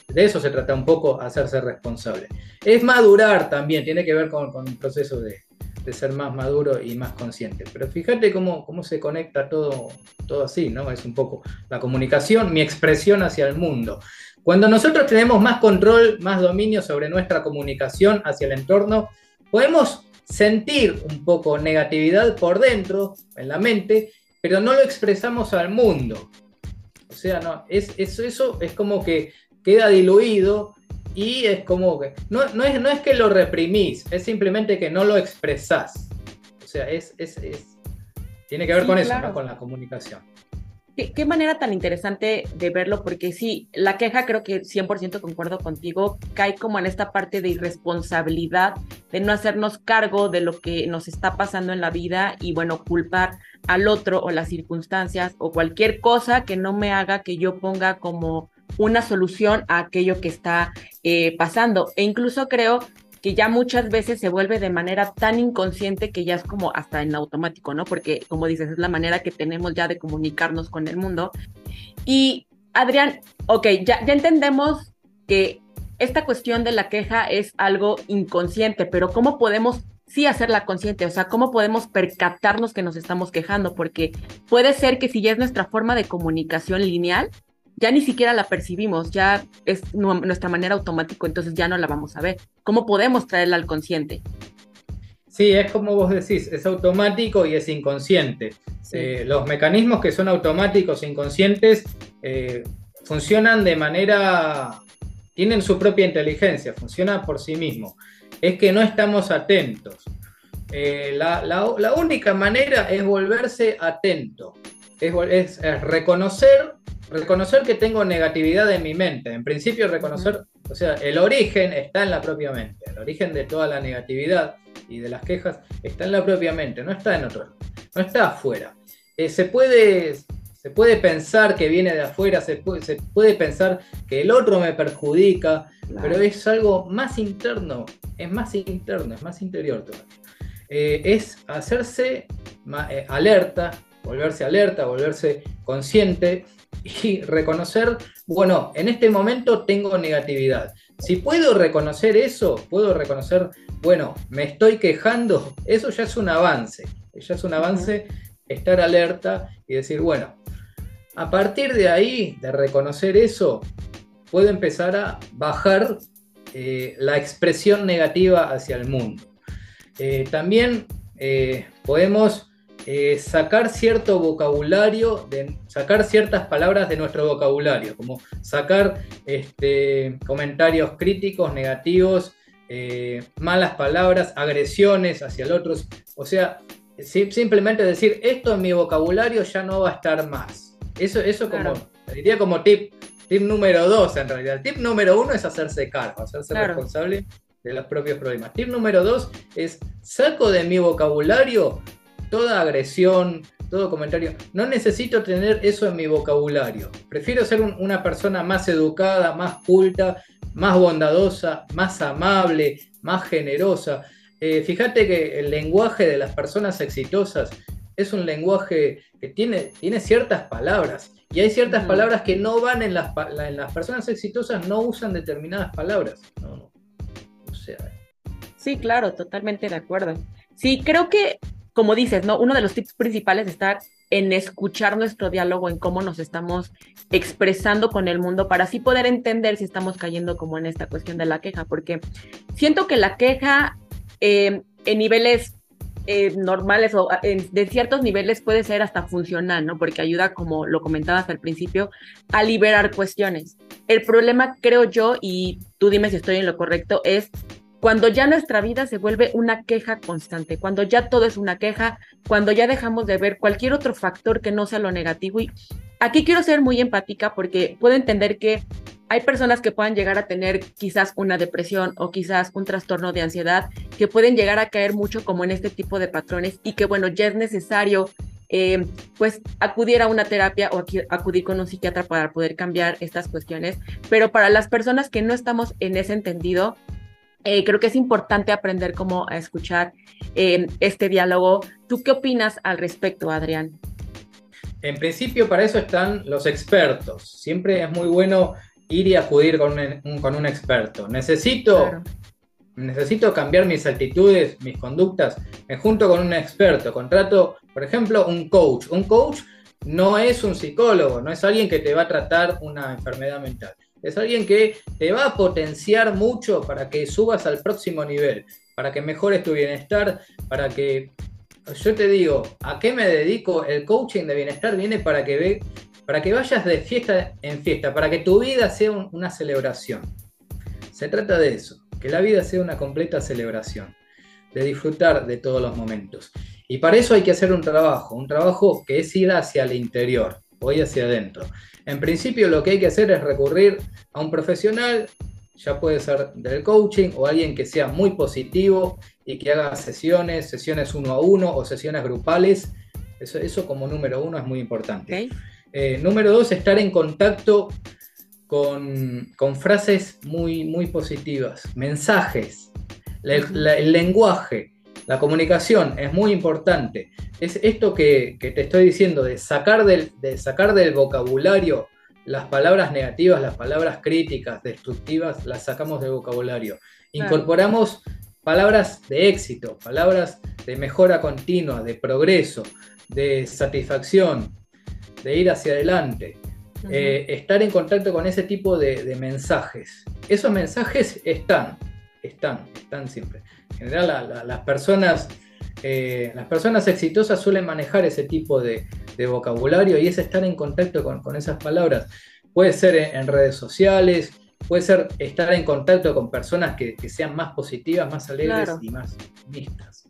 De 0.08 0.24
eso 0.24 0.40
se 0.40 0.50
trata 0.50 0.74
un 0.74 0.84
poco, 0.84 1.20
hacerse 1.20 1.60
responsable. 1.60 2.26
Es 2.64 2.82
madurar 2.82 3.48
también, 3.48 3.84
tiene 3.84 4.04
que 4.04 4.14
ver 4.14 4.28
con, 4.28 4.50
con 4.50 4.68
un 4.68 4.76
proceso 4.76 5.20
de, 5.20 5.44
ser 5.92 6.12
más 6.12 6.34
maduro 6.34 6.82
y 6.82 6.94
más 6.94 7.12
consciente. 7.12 7.64
Pero 7.72 7.88
fíjate 7.88 8.32
cómo, 8.32 8.64
cómo 8.64 8.82
se 8.82 9.00
conecta 9.00 9.48
todo, 9.48 9.88
todo 10.26 10.44
así, 10.44 10.68
¿no? 10.68 10.90
Es 10.90 11.04
un 11.04 11.14
poco 11.14 11.42
la 11.68 11.80
comunicación, 11.80 12.52
mi 12.52 12.60
expresión 12.60 13.22
hacia 13.22 13.46
el 13.48 13.56
mundo. 13.56 14.00
Cuando 14.42 14.68
nosotros 14.68 15.06
tenemos 15.06 15.40
más 15.40 15.60
control, 15.60 16.18
más 16.20 16.40
dominio 16.40 16.82
sobre 16.82 17.08
nuestra 17.08 17.42
comunicación 17.42 18.22
hacia 18.24 18.46
el 18.46 18.52
entorno, 18.52 19.10
podemos 19.50 20.02
sentir 20.24 21.02
un 21.10 21.24
poco 21.24 21.58
negatividad 21.58 22.36
por 22.36 22.58
dentro, 22.58 23.14
en 23.36 23.48
la 23.48 23.58
mente, 23.58 24.12
pero 24.40 24.60
no 24.60 24.72
lo 24.72 24.80
expresamos 24.80 25.52
al 25.52 25.70
mundo. 25.70 26.30
O 27.08 27.12
sea, 27.12 27.40
no, 27.40 27.64
es, 27.68 27.92
eso, 27.96 28.22
eso 28.22 28.58
es 28.60 28.72
como 28.72 29.04
que 29.04 29.32
queda 29.62 29.88
diluido 29.88 30.74
y 31.20 31.44
es 31.44 31.64
como 31.64 32.00
que, 32.00 32.14
no, 32.30 32.46
no, 32.54 32.64
es, 32.64 32.80
no 32.80 32.88
es 32.88 33.00
que 33.00 33.12
lo 33.12 33.28
reprimís, 33.28 34.10
es 34.10 34.22
simplemente 34.22 34.78
que 34.78 34.90
no 34.90 35.04
lo 35.04 35.18
expresás. 35.18 36.08
O 36.64 36.66
sea, 36.66 36.88
es, 36.88 37.14
es, 37.18 37.36
tiene 38.48 38.66
que 38.66 38.72
ver 38.72 38.86
con 38.86 38.96
eso, 38.96 39.14
con 39.34 39.44
la 39.44 39.58
comunicación. 39.58 40.22
¿Qué, 40.96 41.24
manera 41.24 41.58
tan 41.58 41.72
interesante 41.72 42.44
de 42.54 42.70
verlo, 42.70 43.02
porque 43.02 43.32
sí, 43.32 43.68
la 43.72 43.96
queja 43.96 44.26
creo 44.26 44.42
que 44.42 44.62
100% 44.62 45.20
concuerdo 45.20 45.58
contigo, 45.58 46.18
cae 46.34 46.54
como 46.54 46.78
en 46.78 46.86
esta 46.86 47.12
parte 47.12 47.40
de 47.40 47.50
irresponsabilidad, 47.50 48.74
de 49.10 49.20
no 49.20 49.32
hacernos 49.32 49.78
cargo 49.78 50.28
de 50.28 50.40
lo 50.40 50.58
que 50.60 50.86
nos 50.86 51.06
está 51.06 51.36
pasando 51.36 51.72
en 51.72 51.80
la 51.80 51.90
vida 51.90 52.36
y 52.40 52.52
bueno, 52.52 52.82
culpar 52.84 53.38
al 53.66 53.88
otro 53.88 54.20
o 54.20 54.30
las 54.30 54.48
circunstancias 54.48 55.34
o 55.38 55.52
cualquier 55.52 56.00
cosa 56.00 56.44
que 56.44 56.56
no 56.56 56.72
me 56.72 56.92
haga 56.92 57.22
que 57.22 57.36
yo 57.36 57.60
ponga 57.60 57.98
como 57.98 58.50
una 58.78 59.02
solución 59.02 59.64
a 59.68 59.78
aquello 59.78 60.20
que 60.20 60.28
está 60.28 60.72
eh, 61.02 61.36
pasando. 61.36 61.92
E 61.96 62.02
incluso 62.02 62.48
creo 62.48 62.80
que 63.22 63.34
ya 63.34 63.48
muchas 63.48 63.90
veces 63.90 64.20
se 64.20 64.28
vuelve 64.28 64.58
de 64.58 64.70
manera 64.70 65.12
tan 65.12 65.38
inconsciente 65.38 66.10
que 66.10 66.24
ya 66.24 66.36
es 66.36 66.42
como 66.42 66.72
hasta 66.74 67.02
en 67.02 67.14
automático, 67.14 67.74
¿no? 67.74 67.84
Porque, 67.84 68.24
como 68.28 68.46
dices, 68.46 68.70
es 68.70 68.78
la 68.78 68.88
manera 68.88 69.20
que 69.20 69.30
tenemos 69.30 69.74
ya 69.74 69.88
de 69.88 69.98
comunicarnos 69.98 70.70
con 70.70 70.88
el 70.88 70.96
mundo. 70.96 71.30
Y, 72.04 72.46
Adrián, 72.72 73.20
ok, 73.46 73.66
ya, 73.84 74.04
ya 74.06 74.12
entendemos 74.12 74.94
que 75.26 75.60
esta 75.98 76.24
cuestión 76.24 76.64
de 76.64 76.72
la 76.72 76.88
queja 76.88 77.24
es 77.24 77.52
algo 77.58 77.96
inconsciente, 78.08 78.86
pero 78.86 79.10
¿cómo 79.10 79.38
podemos 79.38 79.80
sí 80.06 80.26
hacerla 80.26 80.64
consciente? 80.64 81.04
O 81.04 81.10
sea, 81.10 81.28
¿cómo 81.28 81.50
podemos 81.50 81.86
percatarnos 81.86 82.72
que 82.72 82.82
nos 82.82 82.96
estamos 82.96 83.30
quejando? 83.30 83.74
Porque 83.74 84.12
puede 84.48 84.72
ser 84.72 84.98
que 84.98 85.08
si 85.08 85.20
ya 85.20 85.32
es 85.32 85.38
nuestra 85.38 85.66
forma 85.66 85.94
de 85.94 86.04
comunicación 86.04 86.80
lineal, 86.80 87.30
ya 87.80 87.90
ni 87.90 88.02
siquiera 88.02 88.34
la 88.34 88.44
percibimos, 88.44 89.10
ya 89.10 89.44
es 89.64 89.94
nuestra 89.94 90.50
manera 90.50 90.74
automática, 90.74 91.26
entonces 91.26 91.54
ya 91.54 91.66
no 91.66 91.78
la 91.78 91.86
vamos 91.86 92.14
a 92.16 92.20
ver. 92.20 92.36
¿Cómo 92.62 92.84
podemos 92.84 93.26
traerla 93.26 93.56
al 93.56 93.66
consciente? 93.66 94.20
Sí, 95.26 95.52
es 95.52 95.72
como 95.72 95.94
vos 95.94 96.10
decís, 96.10 96.48
es 96.52 96.66
automático 96.66 97.46
y 97.46 97.54
es 97.54 97.68
inconsciente. 97.68 98.54
Eh, 98.92 99.24
los 99.26 99.46
mecanismos 99.46 100.00
que 100.00 100.12
son 100.12 100.28
automáticos 100.28 101.02
e 101.02 101.08
inconscientes 101.08 101.84
eh, 102.22 102.64
funcionan 103.04 103.64
de 103.64 103.76
manera, 103.76 104.80
tienen 105.32 105.62
su 105.62 105.78
propia 105.78 106.04
inteligencia, 106.04 106.74
funcionan 106.74 107.22
por 107.22 107.38
sí 107.38 107.56
mismos. 107.56 107.94
Es 108.42 108.58
que 108.58 108.72
no 108.72 108.82
estamos 108.82 109.30
atentos. 109.30 110.04
Eh, 110.72 111.14
la, 111.16 111.94
única 111.96 112.34
manera 112.34 112.90
es 112.90 113.02
volverse 113.02 113.76
atento, 113.80 114.54
es 115.00 115.60
reconocer 115.80 116.79
reconocer 117.10 117.62
que 117.62 117.74
tengo 117.74 118.04
negatividad 118.04 118.70
en 118.72 118.82
mi 118.82 118.94
mente. 118.94 119.32
En 119.32 119.44
principio, 119.44 119.88
reconocer, 119.88 120.40
o 120.68 120.74
sea, 120.74 120.94
el 120.94 121.18
origen 121.18 121.72
está 121.72 122.02
en 122.02 122.10
la 122.10 122.20
propia 122.20 122.52
mente. 122.52 122.90
El 122.90 122.98
origen 122.98 123.32
de 123.32 123.44
toda 123.44 123.66
la 123.66 123.80
negatividad 123.80 124.56
y 124.88 125.00
de 125.00 125.08
las 125.08 125.22
quejas 125.22 125.60
está 125.82 126.04
en 126.04 126.12
la 126.12 126.24
propia 126.24 126.52
mente, 126.52 126.82
no 126.82 126.92
está 126.92 127.16
en 127.18 127.24
otro, 127.24 127.56
no 127.94 128.02
está 128.02 128.28
afuera. 128.28 128.74
Eh, 129.16 129.28
se, 129.28 129.44
puede, 129.46 130.14
se 130.54 130.70
puede 130.70 130.96
pensar 130.96 131.54
que 131.54 131.68
viene 131.68 131.94
de 131.94 132.02
afuera, 132.02 132.40
se 132.40 132.56
puede, 132.56 132.82
se 132.82 132.96
puede 132.96 133.34
pensar 133.34 133.80
que 134.08 134.22
el 134.22 134.30
otro 134.30 134.60
me 134.60 134.72
perjudica, 134.72 135.66
pero 136.00 136.16
es 136.16 136.46
algo 136.46 136.86
más 136.86 137.18
interno, 137.18 137.86
es 138.16 138.30
más 138.30 138.54
interno, 138.54 139.14
es 139.14 139.22
más 139.22 139.42
interior 139.42 139.84
eh, 140.72 141.02
es 141.04 141.38
hacerse 141.48 142.28
eh, 142.90 143.06
alerta, 143.08 143.72
volverse 144.04 144.44
alerta, 144.44 144.84
volverse 144.84 145.42
consciente 145.64 146.44
y 146.82 147.20
reconocer, 147.22 147.96
bueno, 148.26 148.72
en 148.74 148.88
este 148.88 149.10
momento 149.10 149.64
tengo 149.64 149.98
negatividad. 149.98 150.74
Si 150.98 151.16
puedo 151.16 151.54
reconocer 151.54 152.16
eso, 152.16 152.56
puedo 152.68 152.94
reconocer, 152.94 153.50
bueno, 153.82 154.14
me 154.28 154.44
estoy 154.44 154.78
quejando, 154.78 155.54
eso 155.64 155.90
ya 155.90 156.04
es 156.04 156.16
un 156.16 156.28
avance, 156.28 156.86
ya 157.14 157.34
es 157.34 157.44
un 157.44 157.54
avance 157.54 158.06
estar 158.48 158.80
alerta 158.80 159.50
y 159.66 159.74
decir, 159.74 160.00
bueno, 160.00 160.34
a 161.16 161.30
partir 161.30 161.74
de 161.74 161.88
ahí, 161.88 162.36
de 162.40 162.52
reconocer 162.52 163.16
eso, 163.16 163.60
puedo 164.30 164.48
empezar 164.48 164.96
a 164.96 165.18
bajar 165.32 165.98
eh, 166.54 166.94
la 166.98 167.16
expresión 167.16 167.86
negativa 167.86 168.52
hacia 168.52 168.76
el 168.76 168.88
mundo. 168.88 169.22
Eh, 169.98 170.24
también 170.30 170.86
eh, 171.16 171.66
podemos 171.84 172.49
eh, 172.92 173.20
sacar 173.20 173.68
cierto 173.68 174.18
vocabulario, 174.18 175.24
de, 175.30 175.56
sacar 175.68 176.02
ciertas 176.02 176.48
palabras 176.48 176.88
de 176.88 176.96
nuestro 176.96 177.24
vocabulario, 177.24 177.96
como 177.96 178.20
sacar 178.40 179.04
este, 179.26 180.18
comentarios 180.26 180.94
críticos, 180.98 181.54
negativos, 181.54 182.32
eh, 182.68 183.22
malas 183.38 183.76
palabras, 183.76 184.32
agresiones 184.34 185.22
hacia 185.22 185.44
el 185.44 185.52
otro. 185.52 185.74
O 186.16 186.26
sea, 186.26 186.58
simplemente 186.98 187.84
decir, 187.84 188.18
esto 188.24 188.54
en 188.54 188.62
mi 188.62 188.72
vocabulario 188.72 189.44
ya 189.44 189.62
no 189.62 189.82
va 189.82 189.90
a 189.90 189.94
estar 189.94 190.28
más. 190.28 190.76
Eso, 190.98 191.20
eso 191.20 191.48
como, 191.48 191.74
diría 192.12 192.38
como 192.38 192.60
tip, 192.64 192.92
tip 193.28 193.42
número 193.42 193.88
dos 193.88 194.16
en 194.16 194.28
realidad. 194.28 194.62
Tip 194.64 194.78
número 194.78 195.20
uno 195.20 195.30
es 195.30 195.44
hacerse 195.44 195.88
cargo, 195.88 196.24
hacerse 196.24 196.54
responsable 196.54 197.24
de 197.62 197.72
los 197.72 197.86
propios 197.86 198.18
problemas. 198.18 198.52
Tip 198.52 198.66
número 198.66 199.04
dos 199.04 199.30
es, 199.54 199.78
saco 200.02 200.50
de 200.50 200.64
mi 200.64 200.78
vocabulario 200.78 201.80
toda 202.30 202.60
agresión, 202.60 203.42
todo 203.70 203.90
comentario. 203.90 204.34
No 204.52 204.66
necesito 204.66 205.22
tener 205.22 205.60
eso 205.62 205.88
en 205.88 205.96
mi 205.96 206.06
vocabulario. 206.06 206.90
Prefiero 207.08 207.44
ser 207.44 207.60
una 207.60 208.02
persona 208.02 208.42
más 208.42 208.68
educada, 208.68 209.34
más 209.34 209.62
culta, 209.64 210.22
más 210.54 210.76
bondadosa, 210.76 211.66
más 211.74 212.00
amable, 212.02 212.80
más 213.02 213.24
generosa. 213.28 214.02
Eh, 214.40 214.62
fíjate 214.62 215.06
que 215.06 215.38
el 215.38 215.50
lenguaje 215.50 216.06
de 216.06 216.18
las 216.18 216.34
personas 216.34 216.80
exitosas 216.80 217.50
es 217.96 218.12
un 218.12 218.24
lenguaje 218.24 219.02
que 219.20 219.28
tiene, 219.28 219.72
tiene 219.80 220.00
ciertas 220.00 220.44
palabras. 220.44 221.12
Y 221.32 221.40
hay 221.40 221.50
ciertas 221.50 221.84
palabras 221.84 222.22
que 222.22 222.36
no 222.36 222.60
van 222.60 222.82
en 222.82 222.92
las, 222.92 223.12
en 223.46 223.56
las 223.56 223.72
personas 223.72 224.08
exitosas, 224.08 224.66
no 224.66 224.80
usan 224.80 225.12
determinadas 225.12 225.74
palabras. 225.74 226.20
No, 226.40 226.72
O 227.48 227.54
sea. 227.54 227.76
Sí, 228.56 228.78
claro, 228.78 229.14
totalmente 229.14 229.68
de 229.68 229.76
acuerdo. 229.76 230.14
Sí, 230.56 230.82
creo 230.84 231.08
que 231.08 231.38
como 231.80 231.94
dices, 231.94 232.26
¿no? 232.26 232.38
Uno 232.38 232.52
de 232.52 232.60
los 232.60 232.74
tips 232.74 232.92
principales 232.92 233.48
está 233.48 233.78
en 234.10 234.34
escuchar 234.34 234.98
nuestro 234.98 235.30
diálogo, 235.30 235.70
en 235.70 235.78
cómo 235.78 236.02
nos 236.02 236.18
estamos 236.18 236.72
expresando 237.10 237.88
con 237.88 238.06
el 238.06 238.18
mundo 238.18 238.48
para 238.48 238.64
así 238.64 238.80
poder 238.80 239.06
entender 239.06 239.56
si 239.56 239.64
estamos 239.64 239.96
cayendo 239.96 240.36
como 240.36 240.58
en 240.58 240.66
esta 240.66 240.88
cuestión 240.88 241.16
de 241.16 241.24
la 241.24 241.40
queja, 241.40 241.64
porque 241.64 242.02
siento 242.54 242.86
que 242.86 242.98
la 242.98 243.16
queja 243.16 243.78
eh, 244.20 244.60
en 244.84 244.98
niveles 244.98 245.54
eh, 246.06 246.34
normales 246.36 246.94
o 246.94 247.08
de 247.22 247.66
ciertos 247.66 248.02
niveles 248.02 248.42
puede 248.42 248.62
ser 248.62 248.82
hasta 248.82 249.04
funcional, 249.04 249.64
¿no? 249.64 249.78
Porque 249.78 250.02
ayuda, 250.02 250.34
como 250.34 250.66
lo 250.66 250.82
comentabas 250.82 251.30
al 251.30 251.38
principio, 251.38 251.88
a 252.30 252.42
liberar 252.42 252.94
cuestiones. 252.94 253.56
El 253.88 254.02
problema, 254.02 254.54
creo 254.60 254.84
yo, 254.84 255.16
y 255.22 255.60
tú 255.78 255.88
dime 255.88 256.10
si 256.10 256.16
estoy 256.16 256.36
en 256.36 256.44
lo 256.44 256.58
correcto, 256.58 257.00
es 257.04 257.30
cuando 257.80 258.08
ya 258.08 258.26
nuestra 258.26 258.60
vida 258.60 258.86
se 258.86 258.98
vuelve 258.98 259.30
una 259.32 259.62
queja 259.64 260.00
constante, 260.00 260.58
cuando 260.58 260.82
ya 260.82 261.08
todo 261.08 261.24
es 261.24 261.36
una 261.36 261.58
queja, 261.58 261.98
cuando 262.28 262.52
ya 262.52 262.66
dejamos 262.66 263.06
de 263.06 263.16
ver 263.16 263.38
cualquier 263.38 263.72
otro 263.72 263.94
factor 263.94 264.40
que 264.40 264.52
no 264.52 264.66
sea 264.66 264.78
lo 264.78 264.92
negativo. 264.92 265.40
Y 265.40 265.50
aquí 265.98 266.24
quiero 266.24 266.42
ser 266.42 266.60
muy 266.60 266.80
empática 266.80 267.34
porque 267.34 267.76
puedo 267.80 267.94
entender 267.94 268.38
que 268.38 268.62
hay 269.08 269.22
personas 269.22 269.60
que 269.60 269.72
puedan 269.72 269.96
llegar 269.96 270.18
a 270.18 270.26
tener 270.26 270.60
quizás 270.60 271.14
una 271.16 271.36
depresión 271.36 271.94
o 271.96 272.10
quizás 272.10 272.50
un 272.54 272.64
trastorno 272.64 273.12
de 273.12 273.22
ansiedad, 273.22 273.70
que 273.98 274.06
pueden 274.06 274.36
llegar 274.36 274.58
a 274.58 274.68
caer 274.68 274.92
mucho 274.92 275.24
como 275.24 275.42
en 275.42 275.50
este 275.50 275.70
tipo 275.70 275.98
de 275.98 276.06
patrones 276.06 276.60
y 276.62 276.74
que 276.74 276.84
bueno, 276.84 277.08
ya 277.08 277.26
es 277.26 277.34
necesario 277.34 278.08
eh, 278.50 278.86
pues 279.16 279.40
acudir 279.58 280.02
a 280.02 280.06
una 280.06 280.24
terapia 280.24 280.70
o 280.72 280.84
acudir 281.08 281.44
con 281.44 281.58
un 281.58 281.66
psiquiatra 281.66 282.02
para 282.02 282.30
poder 282.30 282.56
cambiar 282.56 282.98
estas 283.00 283.26
cuestiones. 283.26 283.78
Pero 284.08 284.30
para 284.30 284.50
las 284.50 284.68
personas 284.68 285.08
que 285.08 285.22
no 285.22 285.34
estamos 285.34 285.74
en 285.80 285.96
ese 285.96 286.12
entendido, 286.12 286.76
eh, 287.44 287.64
creo 287.64 287.80
que 287.80 287.86
es 287.86 287.96
importante 287.96 288.52
aprender 288.52 288.92
cómo 288.92 289.26
a 289.28 289.36
escuchar 289.36 289.92
eh, 290.34 290.66
este 290.80 291.08
diálogo. 291.08 291.60
¿Tú 291.88 292.02
qué 292.02 292.10
opinas 292.10 292.60
al 292.62 292.78
respecto, 292.78 293.30
Adrián? 293.30 293.78
En 294.82 294.96
principio, 294.96 295.48
para 295.48 295.62
eso 295.62 295.78
están 295.78 296.22
los 296.26 296.46
expertos. 296.46 297.28
Siempre 297.28 297.82
es 297.82 297.90
muy 297.90 298.08
bueno 298.08 298.54
ir 298.88 299.06
y 299.06 299.16
acudir 299.16 299.58
con 299.58 299.76
un, 299.78 300.20
con 300.20 300.34
un 300.34 300.46
experto. 300.46 301.08
Necesito, 301.08 302.02
necesito 302.76 303.32
cambiar 303.32 303.66
mis 303.66 303.86
actitudes, 303.86 304.60
mis 304.62 304.78
conductas. 304.78 305.36
Me 305.68 305.76
junto 305.76 306.08
con 306.08 306.20
un 306.20 306.32
experto. 306.32 306.92
Contrato, 306.92 307.56
por 307.72 307.84
ejemplo, 307.84 308.26
un 308.26 308.48
coach. 308.48 308.86
Un 308.90 309.04
coach 309.04 309.40
no 309.86 310.18
es 310.18 310.44
un 310.44 310.54
psicólogo, 310.54 311.22
no 311.22 311.32
es 311.32 311.42
alguien 311.42 311.68
que 311.68 311.78
te 311.78 311.94
va 311.94 312.02
a 312.02 312.08
tratar 312.08 312.58
una 312.60 312.92
enfermedad 312.92 313.40
mental 313.40 313.74
es 314.02 314.16
alguien 314.16 314.46
que 314.46 314.76
te 314.98 315.12
va 315.12 315.26
a 315.26 315.36
potenciar 315.36 316.14
mucho 316.14 316.60
para 316.62 316.88
que 316.88 317.06
subas 317.06 317.46
al 317.46 317.62
próximo 317.62 318.04
nivel, 318.04 318.46
para 318.74 318.92
que 318.92 319.02
mejores 319.02 319.42
tu 319.42 319.52
bienestar, 319.52 320.20
para 320.48 320.68
que, 320.68 321.12
yo 321.82 321.94
te 321.94 322.08
digo, 322.08 322.42
¿a 322.62 322.78
qué 322.78 322.92
me 322.92 323.06
dedico? 323.06 323.64
El 323.64 323.84
coaching 323.84 324.24
de 324.24 324.34
bienestar 324.34 324.76
viene 324.76 324.98
para 325.00 325.24
que, 325.24 325.36
ve, 325.36 325.60
para 326.06 326.22
que 326.22 326.32
vayas 326.32 326.64
de 326.64 326.78
fiesta 326.78 327.34
en 327.42 327.62
fiesta, 327.62 327.92
para 327.92 328.08
que 328.08 328.18
tu 328.18 328.40
vida 328.40 328.70
sea 328.70 328.90
una 328.90 329.30
celebración. 329.30 330.00
Se 330.92 331.08
trata 331.08 331.38
de 331.38 331.54
eso, 331.54 331.76
que 332.00 332.08
la 332.08 332.20
vida 332.20 332.42
sea 332.42 332.60
una 332.60 332.76
completa 332.76 333.20
celebración, 333.20 333.94
de 334.54 334.64
disfrutar 334.64 335.26
de 335.26 335.36
todos 335.36 335.60
los 335.60 335.76
momentos. 335.76 336.32
Y 336.68 336.78
para 336.78 336.96
eso 336.96 337.14
hay 337.14 337.22
que 337.22 337.32
hacer 337.32 337.52
un 337.52 337.60
trabajo, 337.60 338.14
un 338.14 338.26
trabajo 338.26 338.84
que 338.86 339.00
es 339.00 339.14
ir 339.16 339.30
hacia 339.32 339.64
el 339.64 339.72
interior, 339.72 340.40
voy 340.58 340.80
hacia 340.80 341.04
adentro. 341.04 341.44
En 341.86 342.00
principio 342.00 342.48
lo 342.48 342.62
que 342.62 342.72
hay 342.72 342.80
que 342.80 342.86
hacer 342.86 343.10
es 343.10 343.22
recurrir 343.22 343.78
a 344.12 344.20
un 344.20 344.30
profesional, 344.30 345.08
ya 345.54 345.78
puede 345.78 346.00
ser 346.00 346.32
del 346.34 346.62
coaching 346.62 347.10
o 347.16 347.26
alguien 347.26 347.54
que 347.54 347.66
sea 347.66 347.88
muy 347.88 348.12
positivo 348.12 348.98
y 349.24 349.38
que 349.38 349.52
haga 349.52 349.76
sesiones, 349.76 350.48
sesiones 350.48 350.94
uno 350.94 351.12
a 351.12 351.20
uno 351.20 351.54
o 351.54 351.64
sesiones 351.64 352.02
grupales. 352.02 352.72
Eso, 353.18 353.38
eso 353.38 353.66
como 353.66 353.86
número 353.86 354.22
uno 354.22 354.38
es 354.38 354.46
muy 354.46 354.58
importante. 354.58 355.28
Eh, 355.72 355.98
número 356.02 356.32
dos, 356.32 356.50
estar 356.50 356.78
en 356.78 356.90
contacto 356.90 357.68
con, 358.46 359.56
frases 359.56 360.18
muy, 360.24 360.64
muy 360.64 360.86
positivas, 360.86 361.62
mensajes, 361.76 362.72
el 363.22 363.92
lenguaje. 363.92 364.72
La 365.06 365.18
comunicación 365.18 365.98
es 365.98 366.12
muy 366.12 366.32
importante. 366.32 367.10
Es 367.40 367.58
esto 367.62 367.94
que, 367.94 368.36
te 368.40 368.60
estoy 368.60 368.84
diciendo, 368.84 369.22
de 369.22 369.38
sacar 369.38 369.84
del, 369.84 370.12
de 370.20 370.38
sacar 370.38 370.74
del 370.74 370.94
vocabulario 370.94 371.88
las 372.24 372.46
palabras 372.46 372.92
negativas, 372.92 373.40
las 373.40 373.56
palabras 373.56 373.98
críticas, 374.02 374.62
destructivas, 374.62 375.46
las 375.46 375.64
sacamos 375.64 376.00
del 376.00 376.12
vocabulario. 376.12 376.78
Incorporamos 377.12 378.02
palabras 378.42 379.06
de 379.08 379.28
éxito, 379.28 379.78
palabras 379.82 380.40
de 380.64 380.76
mejora 380.76 381.20
continua, 381.20 381.82
de 381.82 381.94
progreso, 381.94 382.62
de 383.08 383.46
satisfacción, 383.46 384.54
de 385.22 385.36
ir 385.36 385.50
hacia 385.50 385.72
adelante. 385.72 386.36
Eh, 386.88 387.26
estar 387.28 387.62
en 387.62 387.70
contacto 387.70 388.12
con 388.12 388.26
ese 388.26 388.44
tipo 388.44 388.78
de, 388.78 389.14
mensajes. 389.16 390.04
Esos 390.28 390.50
mensajes 390.50 391.20
están, 391.24 391.78
están, 392.22 392.66
están 392.74 393.08
siempre. 393.08 393.42
En 393.80 393.88
general, 393.88 394.42
las, 394.46 394.60
personas, 394.60 395.28
eh, 395.82 396.32
las 396.34 396.46
personas 396.46 396.86
exitosas 396.86 397.40
suelen 397.40 397.64
manejar 397.64 398.04
ese 398.04 398.24
tipo 398.24 398.60
de, 398.60 398.86
vocabulario 399.28 399.98
y 399.98 400.06
es 400.06 400.16
estar 400.16 400.42
en 400.44 400.54
contacto 400.54 401.02
con, 401.02 401.36
esas 401.36 401.62
palabras. 401.62 402.06
Puede 402.54 402.72
ser 402.72 402.94
en, 402.96 403.26
redes 403.26 403.54
sociales, 403.54 404.32
puede 404.66 404.82
ser 404.82 405.08
estar 405.18 405.52
en 405.52 405.64
contacto 405.64 406.14
con 406.14 406.30
personas 406.30 406.76
que, 406.76 406.96
sean 407.08 407.34
más 407.36 407.52
positivas, 407.52 408.10
más 408.10 408.30
alegres 408.30 408.70
y 408.80 408.90
más 408.90 409.14
optimistas. 409.14 410.09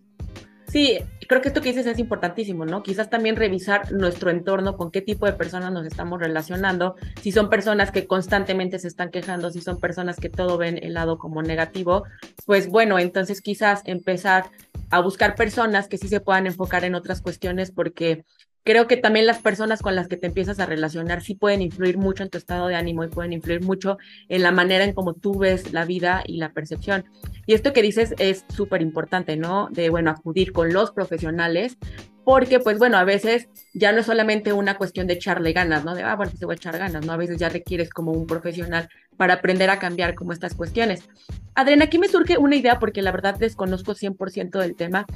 Sí, 0.71 1.01
creo 1.27 1.41
que 1.43 1.49
esto 1.49 1.61
que 1.61 1.71
dices 1.71 1.87
es 1.87 1.99
importantísimo, 1.99 2.65
¿no? 2.65 2.85
Quizás 2.85 3.11
también 3.11 3.35
revisar 3.35 3.91
nuestro 3.91 4.31
entorno, 4.31 4.77
con 4.77 4.93
qué 4.93 5.03
tipo 5.03 5.27
de 5.27 5.33
personas 5.33 5.73
nos 5.73 5.85
estamos 5.85 6.21
relacionando, 6.21 6.95
si 7.21 7.33
son 7.33 7.51
personas 7.51 7.91
que 7.91 8.07
constantemente 8.07 8.79
se 8.79 8.87
están 8.87 9.11
quejando, 9.11 9.51
si 9.51 9.61
son 9.61 9.81
personas 9.81 10.19
que 10.19 10.29
todo 10.29 10.59
ven 10.59 10.79
el 10.81 10.95
lado 10.95 11.19
como 11.19 11.43
negativo, 11.43 12.05
pues 12.47 12.69
bueno, 12.69 13.01
entonces 13.01 13.41
quizás 13.41 13.83
empezar 13.85 14.45
a 14.91 15.01
buscar 15.01 15.35
personas 15.35 15.89
que 15.89 15.99
sí 15.99 16.07
se 16.07 16.21
puedan 16.21 16.47
enfocar 16.47 16.85
en 16.85 16.95
otras 16.95 17.21
cuestiones 17.21 17.73
porque 17.73 18.25
creo 18.65 18.87
que 18.87 18.97
también 18.97 19.27
las 19.27 19.39
personas 19.39 19.81
con 19.81 19.95
las 19.95 20.09
que 20.09 20.17
te 20.17 20.27
empiezas 20.27 20.61
a 20.61 20.67
relacionar 20.67 21.23
sí 21.23 21.35
pueden 21.35 21.63
influir 21.63 21.99
mucho 21.99 22.23
en 22.23 22.31
tu 22.31 22.39
estado 22.39 22.69
de 22.69 22.75
ánimo 22.75 23.05
y 23.05 23.09
pueden 23.09 23.33
influir 23.33 23.63
mucho 23.63 23.99
en 24.29 24.43
la 24.43 24.53
manera 24.53 24.85
en 24.85 24.93
cómo 24.93 25.15
tú 25.15 25.39
ves 25.39 25.73
la 25.73 25.85
vida 25.85 26.23
y 26.27 26.37
la 26.39 26.53
percepción. 26.53 27.05
Y 27.47 27.55
esto 27.55 27.73
que 27.73 27.83
dices 27.83 28.15
es 28.19 28.45
súper 28.49 28.83
importante, 28.83 29.37
¿no? 29.37 29.69
De, 29.71 29.91
bueno, 29.91 30.11
acudir 30.11 30.53
con 30.53 30.73
los 30.73 30.93
profesionales, 30.93 31.79
porque 32.25 32.61
pues 32.61 32.79
bueno, 32.79 32.99
a 32.99 33.05
veces 33.05 33.49
ya 33.75 33.93
no 33.93 34.01
es 34.01 34.07
solamente 34.07 34.53
una 34.53 34.77
cuestión 34.77 35.07
de 35.07 35.15
echarle 35.15 35.53
ganas, 35.53 35.85
¿no? 35.85 35.95
De, 35.95 36.03
ah, 36.03 36.15
bueno, 36.17 36.33
te 36.39 36.45
voy 36.45 36.55
a 36.55 36.57
echar 36.57 36.79
ganas, 36.79 37.05
¿no? 37.05 37.13
A 37.13 37.17
veces 37.17 37.39
ya 37.39 37.49
requieres 37.49 37.91
como 37.91 38.13
un 38.13 38.27
profesional 38.27 38.89
para 39.17 39.35
aprender 39.35 39.71
a 39.71 39.79
cambiar 39.79 40.15
como 40.15 40.33
estas 40.33 40.55
cuestiones. 40.55 41.09
Adriana, 41.55 41.87
aquí 41.87 41.99
me 41.99 42.09
surge 42.09 42.39
una 42.39 42.57
idea 42.57 42.79
porque 42.79 43.03
la 43.03 43.13
verdad 43.13 43.37
desconozco 43.37 43.95
100% 43.95 44.59
del 44.61 44.77
tema. 44.77 45.07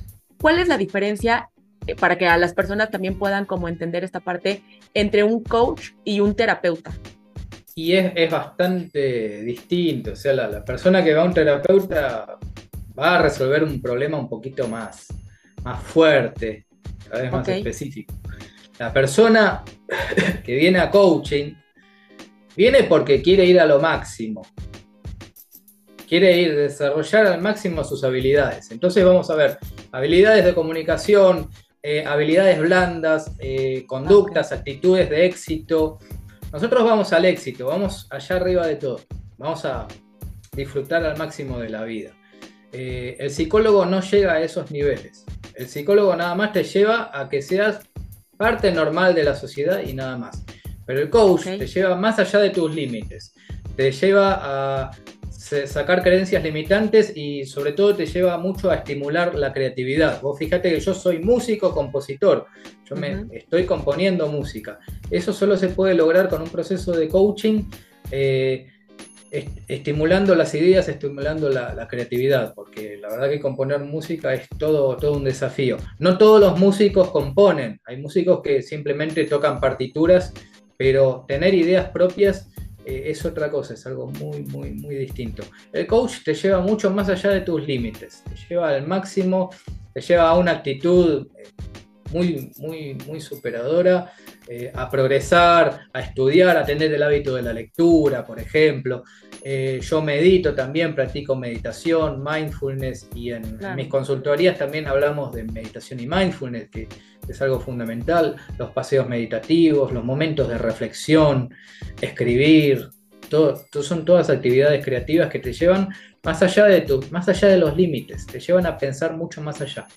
¿Cuál 0.41 0.59
es 0.59 0.69
la 0.69 0.77
diferencia 0.77 1.51
para 1.99 2.17
que 2.17 2.27
a 2.27 2.37
las 2.37 2.55
personas 2.55 2.91
también 2.91 3.19
puedan 3.19 3.45
como 3.45 3.69
entender 3.69 4.05
esta 4.05 4.21
parte 4.21 4.63
entre 4.95 5.25
un 5.25 5.43
coach 5.43 5.91
y 6.05 6.21
un 6.21 6.35
terapeuta. 6.35 6.93
Y 7.77 7.93
es, 7.93 8.31
bastante 8.31 9.43
distinto, 9.43 10.13
o 10.13 10.17
sea, 10.17 10.33
la, 10.33 10.65
persona 10.65 11.03
que 11.03 11.13
va 11.13 11.23
a 11.23 11.25
un 11.25 11.35
terapeuta 11.35 12.39
va 12.97 13.19
a 13.19 13.23
resolver 13.23 13.65
un 13.65 13.83
problema 13.83 14.17
un 14.17 14.29
poquito 14.29 14.69
más, 14.69 15.09
más 15.65 15.83
fuerte, 15.83 16.67
cada 17.09 17.23
vez 17.23 17.33
más 17.33 17.49
específico. 17.49 18.15
La 18.79 18.93
persona 18.93 19.65
que 20.45 20.55
viene 20.55 20.79
a 20.79 20.91
coaching 20.91 21.53
viene 22.57 22.85
porque 22.85 23.21
quiere 23.21 23.45
ir 23.45 23.59
a 23.59 23.67
lo 23.67 23.81
máximo, 23.81 24.43
quiere 26.09 26.41
ir 26.41 26.53
a 26.53 26.55
desarrollar 26.55 27.27
al 27.27 27.41
máximo 27.41 27.83
sus 27.83 28.05
habilidades. 28.05 28.71
Entonces 28.71 29.05
vamos 29.05 29.31
a 29.31 29.35
ver 29.35 29.59
habilidades 29.91 30.45
de 30.45 30.55
comunicación, 30.55 31.51
eh, 31.87 32.03
habilidades 32.07 32.59
blandas, 32.61 33.33
eh, 33.39 33.85
conductas, 33.87 34.53
actitudes 34.53 35.11
de 35.11 35.27
éxito. 35.27 35.99
Nosotros 36.51 36.83
vamos 36.83 37.13
al 37.13 37.27
éxito, 37.27 37.67
vamos 37.67 38.07
allá 38.11 38.37
arriba 38.37 38.67
de 38.67 38.77
todo, 38.77 39.01
vamos 39.37 39.67
a 39.67 39.87
disfrutar 40.57 41.05
al 41.05 41.19
máximo 41.19 41.59
de 41.59 41.69
la 41.69 41.85
vida. 41.85 42.13
Eh, 42.73 43.17
el 43.21 43.31
psicólogo 43.31 43.85
no 43.85 44.01
llega 44.01 44.33
a 44.33 44.41
esos 44.41 44.71
niveles. 44.71 45.27
El 45.55 45.69
psicólogo 45.69 46.17
nada 46.17 46.35
más 46.35 46.55
te 46.55 46.65
lleva 46.65 47.11
a 47.13 47.29
que 47.29 47.43
seas 47.43 47.81
parte 48.39 48.73
normal 48.73 49.15
de 49.15 49.25
la 49.25 49.35
sociedad 49.35 49.83
y 49.83 49.93
nada 49.93 50.17
más. 50.17 50.43
Pero 50.87 51.03
el 51.03 51.11
coach 51.11 51.45
te 51.45 51.67
lleva 51.67 51.97
más 51.97 52.19
allá 52.19 52.39
de 52.39 52.49
tus 52.49 52.75
límites. 52.75 53.35
Te 53.77 53.93
lleva 53.93 54.41
a 54.41 54.91
sacar 55.45 56.03
creencias 56.03 56.43
limitantes 56.43 57.15
y 57.15 57.45
sobre 57.45 57.73
todo 57.73 57.95
te 57.95 58.07
lleva 58.07 58.39
mucho 58.39 58.71
a 58.71 58.77
estimular 58.77 59.35
la 59.35 59.53
creatividad. 59.53 60.21
Vos 60.23 60.39
fíjate 60.39 60.71
que 60.71 60.81
yo 60.81 60.95
soy 60.95 61.19
músico, 61.19 61.73
compositor, 61.73 62.47
yo 62.85 62.97
me 62.97 63.27
estoy 63.31 63.65
componiendo 63.65 64.27
música. 64.29 64.79
Eso 65.11 65.33
solo 65.33 65.57
se 65.57 65.69
puede 65.69 65.95
lograr 65.95 66.29
con 66.29 66.43
un 66.43 66.49
proceso 66.49 66.93
de 66.93 67.09
coaching. 67.09 67.65
Eh, 68.11 68.69
estimulando 69.67 70.37
las 70.37 70.55
ideas, 70.55 70.89
estimulando 70.89 71.49
la, 71.49 71.89
creatividad, 71.89 72.55
porque 72.55 72.97
la 73.01 73.09
verdad 73.09 73.29
que 73.29 73.41
componer 73.41 73.81
música 73.81 74.33
es 74.33 74.49
todo, 74.57 74.97
todo 74.97 75.15
un 75.15 75.25
desafío. 75.25 75.77
No 75.99 76.17
todos 76.19 76.41
los 76.41 76.57
músicos 76.59 77.11
componen, 77.11 77.81
hay 77.85 77.97
músicos 77.97 78.41
que 78.43 78.63
simplemente 78.63 79.25
tocan 79.25 79.61
partituras, 79.61 80.33
pero 80.77 81.25
tener 81.27 81.53
ideas 81.53 81.89
propias 81.91 82.54
eh, 82.85 83.05
es 83.07 83.25
otra 83.25 83.51
cosa, 83.51 83.75
es 83.75 83.87
algo 83.87 84.07
muy, 84.07 84.43
muy, 84.45 84.73
muy 84.73 84.95
distinto. 84.97 85.43
El 85.73 85.87
coach 85.87 86.23
te 86.25 86.35
lleva 86.35 86.61
mucho 86.61 86.91
más 86.91 87.09
allá 87.09 87.31
de 87.31 87.41
tus 87.41 87.67
límites, 87.67 88.23
te 88.25 88.37
lleva 88.49 88.69
al 88.71 88.87
máximo, 88.87 89.51
te 89.93 90.01
lleva 90.01 90.29
a 90.29 90.39
una 90.39 90.53
actitud 90.53 91.27
muy, 92.15 92.53
muy, 92.59 92.95
muy 93.07 93.21
superadora, 93.21 94.13
eh, 94.49 94.71
a 94.73 94.89
progresar, 94.89 95.89
a 95.93 96.01
estudiar, 96.01 96.57
a 96.57 96.65
tener 96.65 96.95
el 96.95 97.03
hábito 97.03 97.35
de 97.35 97.43
la 97.43 97.53
lectura, 97.53 98.25
por 98.25 98.39
ejemplo. 98.39 99.03
Eh, 99.43 99.81
yo 99.83 100.01
medito 100.01 100.55
también, 100.55 100.95
practico 100.95 101.35
meditación, 101.35 102.23
mindfulness 102.23 103.09
y 103.17 103.33
en, 103.33 103.59
mis 103.75 103.89
consultorías 103.89 104.57
también 104.57 104.87
hablamos 104.87 105.33
de 105.33 105.43
meditación 105.43 105.99
y 105.99 106.07
mindfulness, 106.07 106.71
que 106.71 106.89
es 107.29 107.43
algo 107.43 107.59
fundamental, 107.59 108.37
los 108.59 108.71
paseos 108.71 109.09
meditativos, 109.09 109.93
los 109.93 110.05
momentos 110.05 110.49
de 110.49 110.57
reflexión, 110.57 111.53
escribir, 112.01 112.91
todo, 113.29 113.61
son 113.83 114.05
todas 114.05 114.31
actividades 114.31 114.85
creativas 114.85 115.29
que 115.29 115.41
te 115.41 115.53
llevan 115.53 115.89
más 116.23 116.43
allá 116.43 116.67
de, 116.67 116.83
tu, 116.83 117.05
más 117.11 117.29
allá 117.29 117.49
de 117.49 117.59
los 117.59 117.77
límites, 117.77 118.25
te 118.27 118.39
llevan 118.39 118.67
a 118.67 118.79
pensar 118.79 119.17
mucho 119.17 119.43
más 119.43 119.61
allá. 119.61 119.89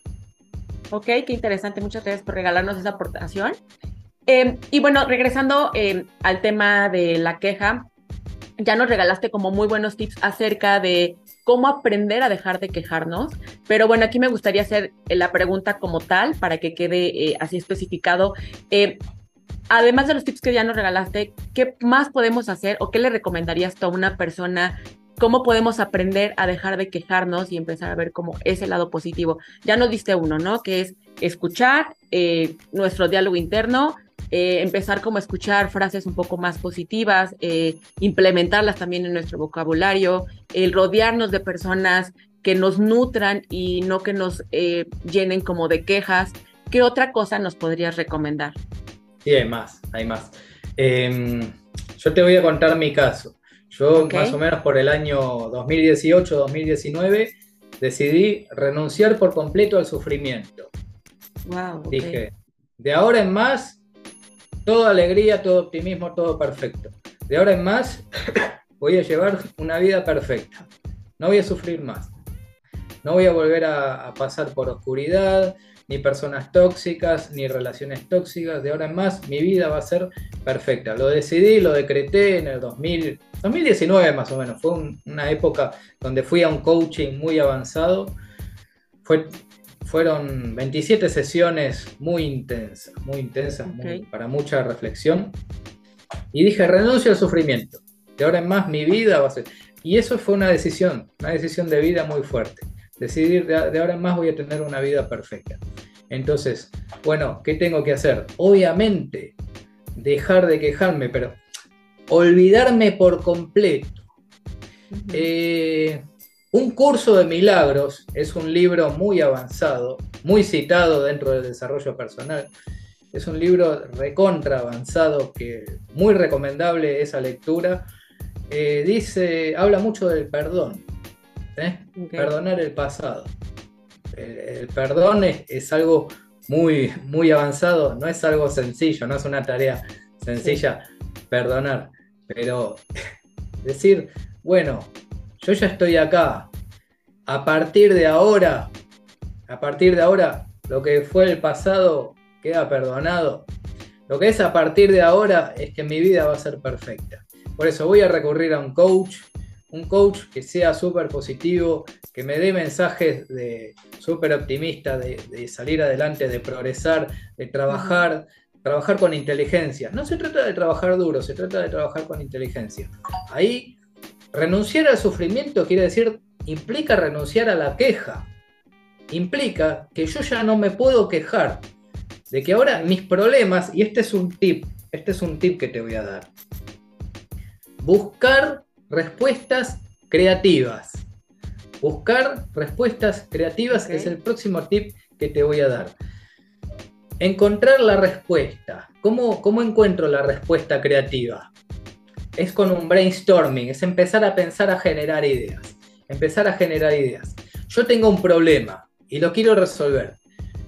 Ok, 0.89 1.05
qué 1.05 1.33
interesante. 1.33 1.81
Muchas 1.81 2.03
gracias 2.03 2.23
por 2.23 2.35
regalarnos 2.35 2.77
esa 2.77 2.89
aportación. 2.89 3.53
Em, 4.25 4.57
y 4.71 4.79
bueno, 4.79 5.05
regresando 5.05 5.71
em, 5.73 6.05
al 6.21 6.41
tema 6.41 6.89
de 6.89 7.17
la 7.17 7.39
queja, 7.39 7.87
ya 8.57 8.75
nos 8.75 8.89
regalaste 8.89 9.29
como 9.29 9.51
muy 9.51 9.67
buenos 9.67 9.97
tips 9.97 10.15
acerca 10.21 10.79
de 10.79 11.17
cómo 11.43 11.67
aprender 11.67 12.23
a 12.23 12.29
dejar 12.29 12.59
de 12.59 12.69
quejarnos, 12.69 13.31
pero 13.67 13.87
bueno, 13.87 14.03
aquí 14.03 14.19
me 14.19 14.27
gustaría 14.27 14.63
hacer 14.63 14.91
la 15.07 15.31
pregunta 15.31 15.79
como 15.79 15.99
tal 15.99 16.35
para 16.35 16.57
que 16.57 16.73
quede 16.73 17.29
eh, 17.29 17.37
así 17.39 17.57
especificado. 17.57 18.33
Em, 18.69 18.97
además 19.69 20.07
de 20.07 20.15
los 20.15 20.23
tips 20.23 20.41
que 20.41 20.53
ya 20.53 20.63
nos 20.63 20.75
regalaste, 20.75 21.33
¿qué 21.53 21.75
más 21.79 22.09
podemos 22.09 22.49
hacer 22.49 22.77
o 22.79 22.91
qué 22.91 22.99
le 22.99 23.09
recomendarías 23.09 23.81
a 23.81 23.87
una 23.87 24.17
persona 24.17 24.79
cómo 25.19 25.43
podemos 25.43 25.79
aprender 25.79 26.33
a 26.37 26.47
dejar 26.47 26.77
de 26.77 26.89
quejarnos 26.89 27.51
y 27.51 27.57
empezar 27.57 27.91
a 27.91 27.95
ver 27.95 28.11
como 28.11 28.35
ese 28.43 28.67
lado 28.67 28.89
positivo. 28.89 29.39
Ya 29.63 29.77
nos 29.77 29.89
diste 29.89 30.15
uno, 30.15 30.37
¿no? 30.37 30.61
Que 30.61 30.81
es 30.81 30.95
escuchar 31.21 31.87
eh, 32.11 32.55
nuestro 32.71 33.07
diálogo 33.07 33.35
interno, 33.35 33.95
eh, 34.29 34.61
empezar 34.61 35.01
como 35.01 35.17
a 35.17 35.19
escuchar 35.19 35.69
frases 35.71 36.05
un 36.05 36.13
poco 36.13 36.37
más 36.37 36.59
positivas, 36.59 37.35
eh, 37.39 37.77
implementarlas 37.99 38.75
también 38.75 39.05
en 39.05 39.13
nuestro 39.13 39.37
vocabulario, 39.37 40.25
el 40.53 40.71
rodearnos 40.71 41.31
de 41.31 41.39
personas 41.39 42.13
que 42.43 42.55
nos 42.55 42.79
nutran 42.79 43.41
y 43.49 43.81
no 43.81 43.99
que 43.99 44.13
nos 44.13 44.43
llenen 45.03 45.41
como 45.41 45.67
de 45.67 45.83
quejas. 45.83 46.31
¿Qué 46.71 46.81
otra 46.81 47.11
cosa 47.11 47.39
nos 47.39 47.55
podrías 47.55 47.97
recomendar? 47.97 48.53
Sí, 49.23 49.31
hay 49.31 49.47
más, 49.47 49.81
hay 49.91 50.05
más. 50.05 50.31
Em, 50.77 51.51
yo 51.97 52.13
te 52.13 52.21
voy 52.21 52.37
a 52.37 52.41
contar 52.41 52.77
mi 52.77 52.93
caso. 52.93 53.35
Yo 53.69 54.07
más 54.11 54.33
o 54.33 54.37
menos 54.37 54.61
por 54.61 54.77
el 54.77 54.89
año 54.89 55.19
2018-2019 55.51 57.31
decidí 57.79 58.47
renunciar 58.51 59.17
por 59.17 59.33
completo 59.33 59.77
al 59.77 59.85
sufrimiento. 59.85 60.69
Dije, 61.89 62.33
de 62.77 62.93
ahora 62.93 63.21
en 63.21 63.31
más, 63.31 63.81
toda 64.65 64.91
alegría, 64.91 65.41
todo 65.41 65.61
optimismo, 65.63 66.13
todo 66.13 66.37
perfecto. 66.37 66.89
De 67.27 67.37
ahora 67.37 67.53
en 67.53 67.63
más, 67.63 68.03
voy 68.79 68.97
a 68.97 69.01
llevar 69.01 69.39
una 69.57 69.79
vida 69.79 70.03
perfecta. 70.03 70.67
No 71.19 71.27
voy 71.27 71.39
a 71.39 71.43
sufrir 71.43 71.81
más. 71.81 72.09
No 73.03 73.13
voy 73.13 73.25
a 73.25 73.31
volver 73.31 73.65
a, 73.65 74.07
a 74.07 74.13
pasar 74.13 74.49
por 74.53 74.69
oscuridad, 74.69 75.55
ni 75.87 75.99
personas 75.99 76.51
tóxicas, 76.51 77.31
ni 77.31 77.47
relaciones 77.47 78.09
tóxicas. 78.09 78.61
De 78.61 78.71
ahora 78.71 78.85
en 78.85 78.95
más, 78.95 79.27
mi 79.29 79.41
vida 79.41 79.69
va 79.69 79.77
a 79.77 79.81
ser 79.81 80.09
perfecta. 80.43 80.95
Lo 80.95 81.07
decidí, 81.07 81.61
lo 81.61 81.71
decreté 81.71 82.39
en 82.39 82.47
el 82.47 82.59
2000, 82.59 83.19
2019 83.41 84.13
más 84.13 84.31
o 84.31 84.37
menos. 84.37 84.61
Fue 84.61 84.95
una 85.05 85.29
época 85.29 85.71
donde 85.99 86.23
fui 86.23 86.43
a 86.43 86.49
un 86.49 86.59
coaching 86.59 87.17
muy 87.17 87.39
avanzado. 87.39 88.15
Fue, 89.03 89.27
fueron 89.85 90.55
27 90.55 91.09
sesiones 91.09 91.95
muy 91.99 92.23
intensas, 92.23 92.93
muy 93.03 93.19
intensas, 93.19 93.67
para 94.11 94.27
mucha 94.27 94.63
reflexión. 94.63 95.31
Y 96.33 96.43
dije, 96.43 96.67
renuncio 96.67 97.11
al 97.11 97.17
sufrimiento. 97.17 97.79
De 98.17 98.25
ahora 98.25 98.39
en 98.39 98.47
más 98.47 98.67
mi 98.67 98.85
vida 98.85 99.19
va 99.19 99.27
a 99.27 99.31
ser... 99.31 99.45
Y 99.83 99.97
eso 99.97 100.17
fue 100.17 100.35
una 100.35 100.49
decisión, 100.49 101.11
una 101.19 101.29
decisión 101.29 101.69
de 101.69 101.79
vida 101.79 102.03
muy 102.03 102.23
fuerte. 102.23 102.65
Decidir 102.99 103.45
de, 103.45 103.55
ahora 103.55 103.93
en 103.93 104.01
más 104.01 104.17
voy 104.17 104.29
a 104.29 104.35
tener 104.35 104.61
una 104.61 104.81
vida 104.81 105.07
perfecta. 105.07 105.57
Entonces, 106.09 106.69
bueno, 107.03 107.41
¿qué 107.43 107.53
tengo 107.53 107.83
que 107.83 107.93
hacer? 107.93 108.25
Obviamente, 108.37 109.35
dejar 109.95 110.47
de 110.47 110.59
quejarme, 110.59 111.09
pero 111.09 111.33
olvidarme 112.09 112.93
por 112.93 113.21
completo. 113.21 114.03
Eh, 115.13 116.03
un 116.51 116.71
curso 116.71 117.15
de 117.15 117.25
milagros 117.25 118.05
es 118.13 118.35
un 118.35 118.51
libro 118.53 118.89
muy 118.91 119.21
avanzado, 119.21 119.97
muy 120.23 120.43
citado 120.43 121.03
dentro 121.03 121.31
del 121.31 121.43
desarrollo 121.43 121.95
personal. 121.97 122.47
Es 123.11 123.27
un 123.27 123.39
libro 123.39 123.85
recontra 123.93 124.59
avanzado 124.59 125.33
que 125.33 125.65
muy 125.93 126.13
recomendable 126.13 127.01
esa 127.01 127.19
lectura. 127.19 127.85
Eh, 128.49 128.83
dice, 128.85 129.55
habla 129.57 129.79
mucho 129.79 130.07
del 130.07 130.27
perdón. 130.27 130.85
¿eh? 131.57 131.79
Perdonar 132.09 132.59
el 132.59 132.71
pasado. 132.71 133.25
El, 134.15 134.67
perdón 134.67 135.23
es, 135.23 135.73
algo 135.73 136.07
muy, 136.47 136.91
muy 137.05 137.29
avanzado, 137.31 137.93
no 137.95 138.07
es 138.07 138.23
algo 138.23 138.49
sencillo, 138.49 139.05
no 139.05 139.15
es 139.15 139.25
una 139.25 139.43
tarea 139.43 139.83
sencilla 140.23 140.83
perdonar, 141.29 141.91
pero 142.27 142.75
decir, 143.63 144.09
bueno, 144.43 144.79
yo 145.39 145.53
ya 145.53 145.67
estoy 145.67 145.97
acá, 145.97 146.49
a 147.25 147.45
partir 147.45 147.93
de 147.93 148.07
ahora, 148.07 148.69
a 149.47 149.59
partir 149.59 149.95
de 149.95 150.01
ahora, 150.01 150.47
lo 150.69 150.81
que 150.81 151.01
fue 151.01 151.31
el 151.31 151.39
pasado 151.39 152.15
queda 152.41 152.69
perdonado. 152.69 153.45
Lo 154.07 154.19
que 154.19 154.29
es 154.29 154.39
a 154.39 154.53
partir 154.53 154.91
de 154.91 155.01
ahora 155.01 155.53
es 155.57 155.73
que 155.73 155.83
mi 155.83 155.99
vida 155.99 156.25
va 156.25 156.33
a 156.33 156.39
ser 156.39 156.59
perfecta. 156.59 157.25
Por 157.55 157.67
eso 157.67 157.87
voy 157.87 158.01
a 158.01 158.07
recurrir 158.07 158.53
a 158.53 158.59
un 158.59 158.73
coach, 158.73 159.17
un 159.71 159.87
coach 159.87 160.29
que 160.33 160.41
sea 160.41 160.73
súper 160.73 161.09
positivo, 161.09 161.85
que 162.13 162.23
me 162.23 162.39
dé 162.39 162.53
mensajes 162.53 163.27
de 163.27 163.75
súper 163.99 164.33
optimista, 164.33 164.97
de, 164.97 165.47
salir 165.47 165.81
adelante, 165.81 166.27
de 166.27 166.39
progresar, 166.39 167.07
de 167.35 167.47
trabajar, 167.47 168.27
trabajar 168.67 168.97
con 168.97 169.13
inteligencia. 169.13 169.89
No 169.91 170.05
se 170.05 170.17
trata 170.17 170.45
de 170.45 170.53
trabajar 170.53 170.97
duro, 170.97 171.21
se 171.21 171.33
trata 171.33 171.61
de 171.61 171.69
trabajar 171.69 172.03
con 172.03 172.21
inteligencia. 172.21 172.89
Ahí, 173.31 173.77
renunciar 174.33 174.87
al 174.87 174.97
sufrimiento 174.97 175.65
quiere 175.65 175.83
decir, 175.83 176.19
implica 176.45 176.95
renunciar 176.95 177.49
a 177.49 177.55
la 177.55 177.77
queja. 177.77 178.27
Implica 179.11 179.87
que 179.93 180.05
yo 180.05 180.21
ya 180.21 180.43
no 180.43 180.57
me 180.57 180.71
puedo 180.71 181.07
quejar 181.07 181.61
de 182.29 182.43
que 182.43 182.53
ahora 182.53 182.83
mis 182.83 183.01
problemas, 183.03 183.73
y 183.73 183.81
este 183.81 184.01
es 184.01 184.13
un 184.13 184.29
tip, 184.29 184.65
este 184.91 185.11
es 185.11 185.21
un 185.21 185.39
tip 185.39 185.57
que 185.57 185.69
te 185.69 185.79
voy 185.79 185.95
a 185.95 186.03
dar. 186.03 186.27
Buscar 187.83 188.65
respuestas 188.89 189.77
creativas. 190.09 190.91
Buscar 191.79 192.45
respuestas 192.53 193.27
creativas 193.29 193.89
es 193.89 194.05
el 194.05 194.17
próximo 194.17 194.63
tip 194.63 194.93
que 195.17 195.29
te 195.29 195.43
voy 195.43 195.61
a 195.61 195.69
dar. 195.69 195.87
Encontrar 197.19 197.79
la 197.79 197.97
respuesta. 197.97 198.89
¿Cómo, 199.01 199.41
¿Cómo 199.41 199.63
encuentro 199.63 200.07
la 200.07 200.21
respuesta 200.21 200.79
creativa? 200.79 201.51
Es 202.35 202.51
con 202.51 202.69
un 202.69 202.87
brainstorming, 202.87 203.69
es 203.69 203.81
empezar 203.81 204.23
a 204.23 204.35
pensar, 204.35 204.69
a 204.69 204.77
generar 204.77 205.25
ideas. 205.25 205.75
Empezar 206.07 206.47
a 206.47 206.53
generar 206.53 206.93
ideas. 206.93 207.33
Yo 207.69 207.87
tengo 207.87 208.07
un 208.07 208.21
problema 208.21 208.87
y 209.09 209.17
lo 209.17 209.33
quiero 209.33 209.55
resolver. 209.55 210.13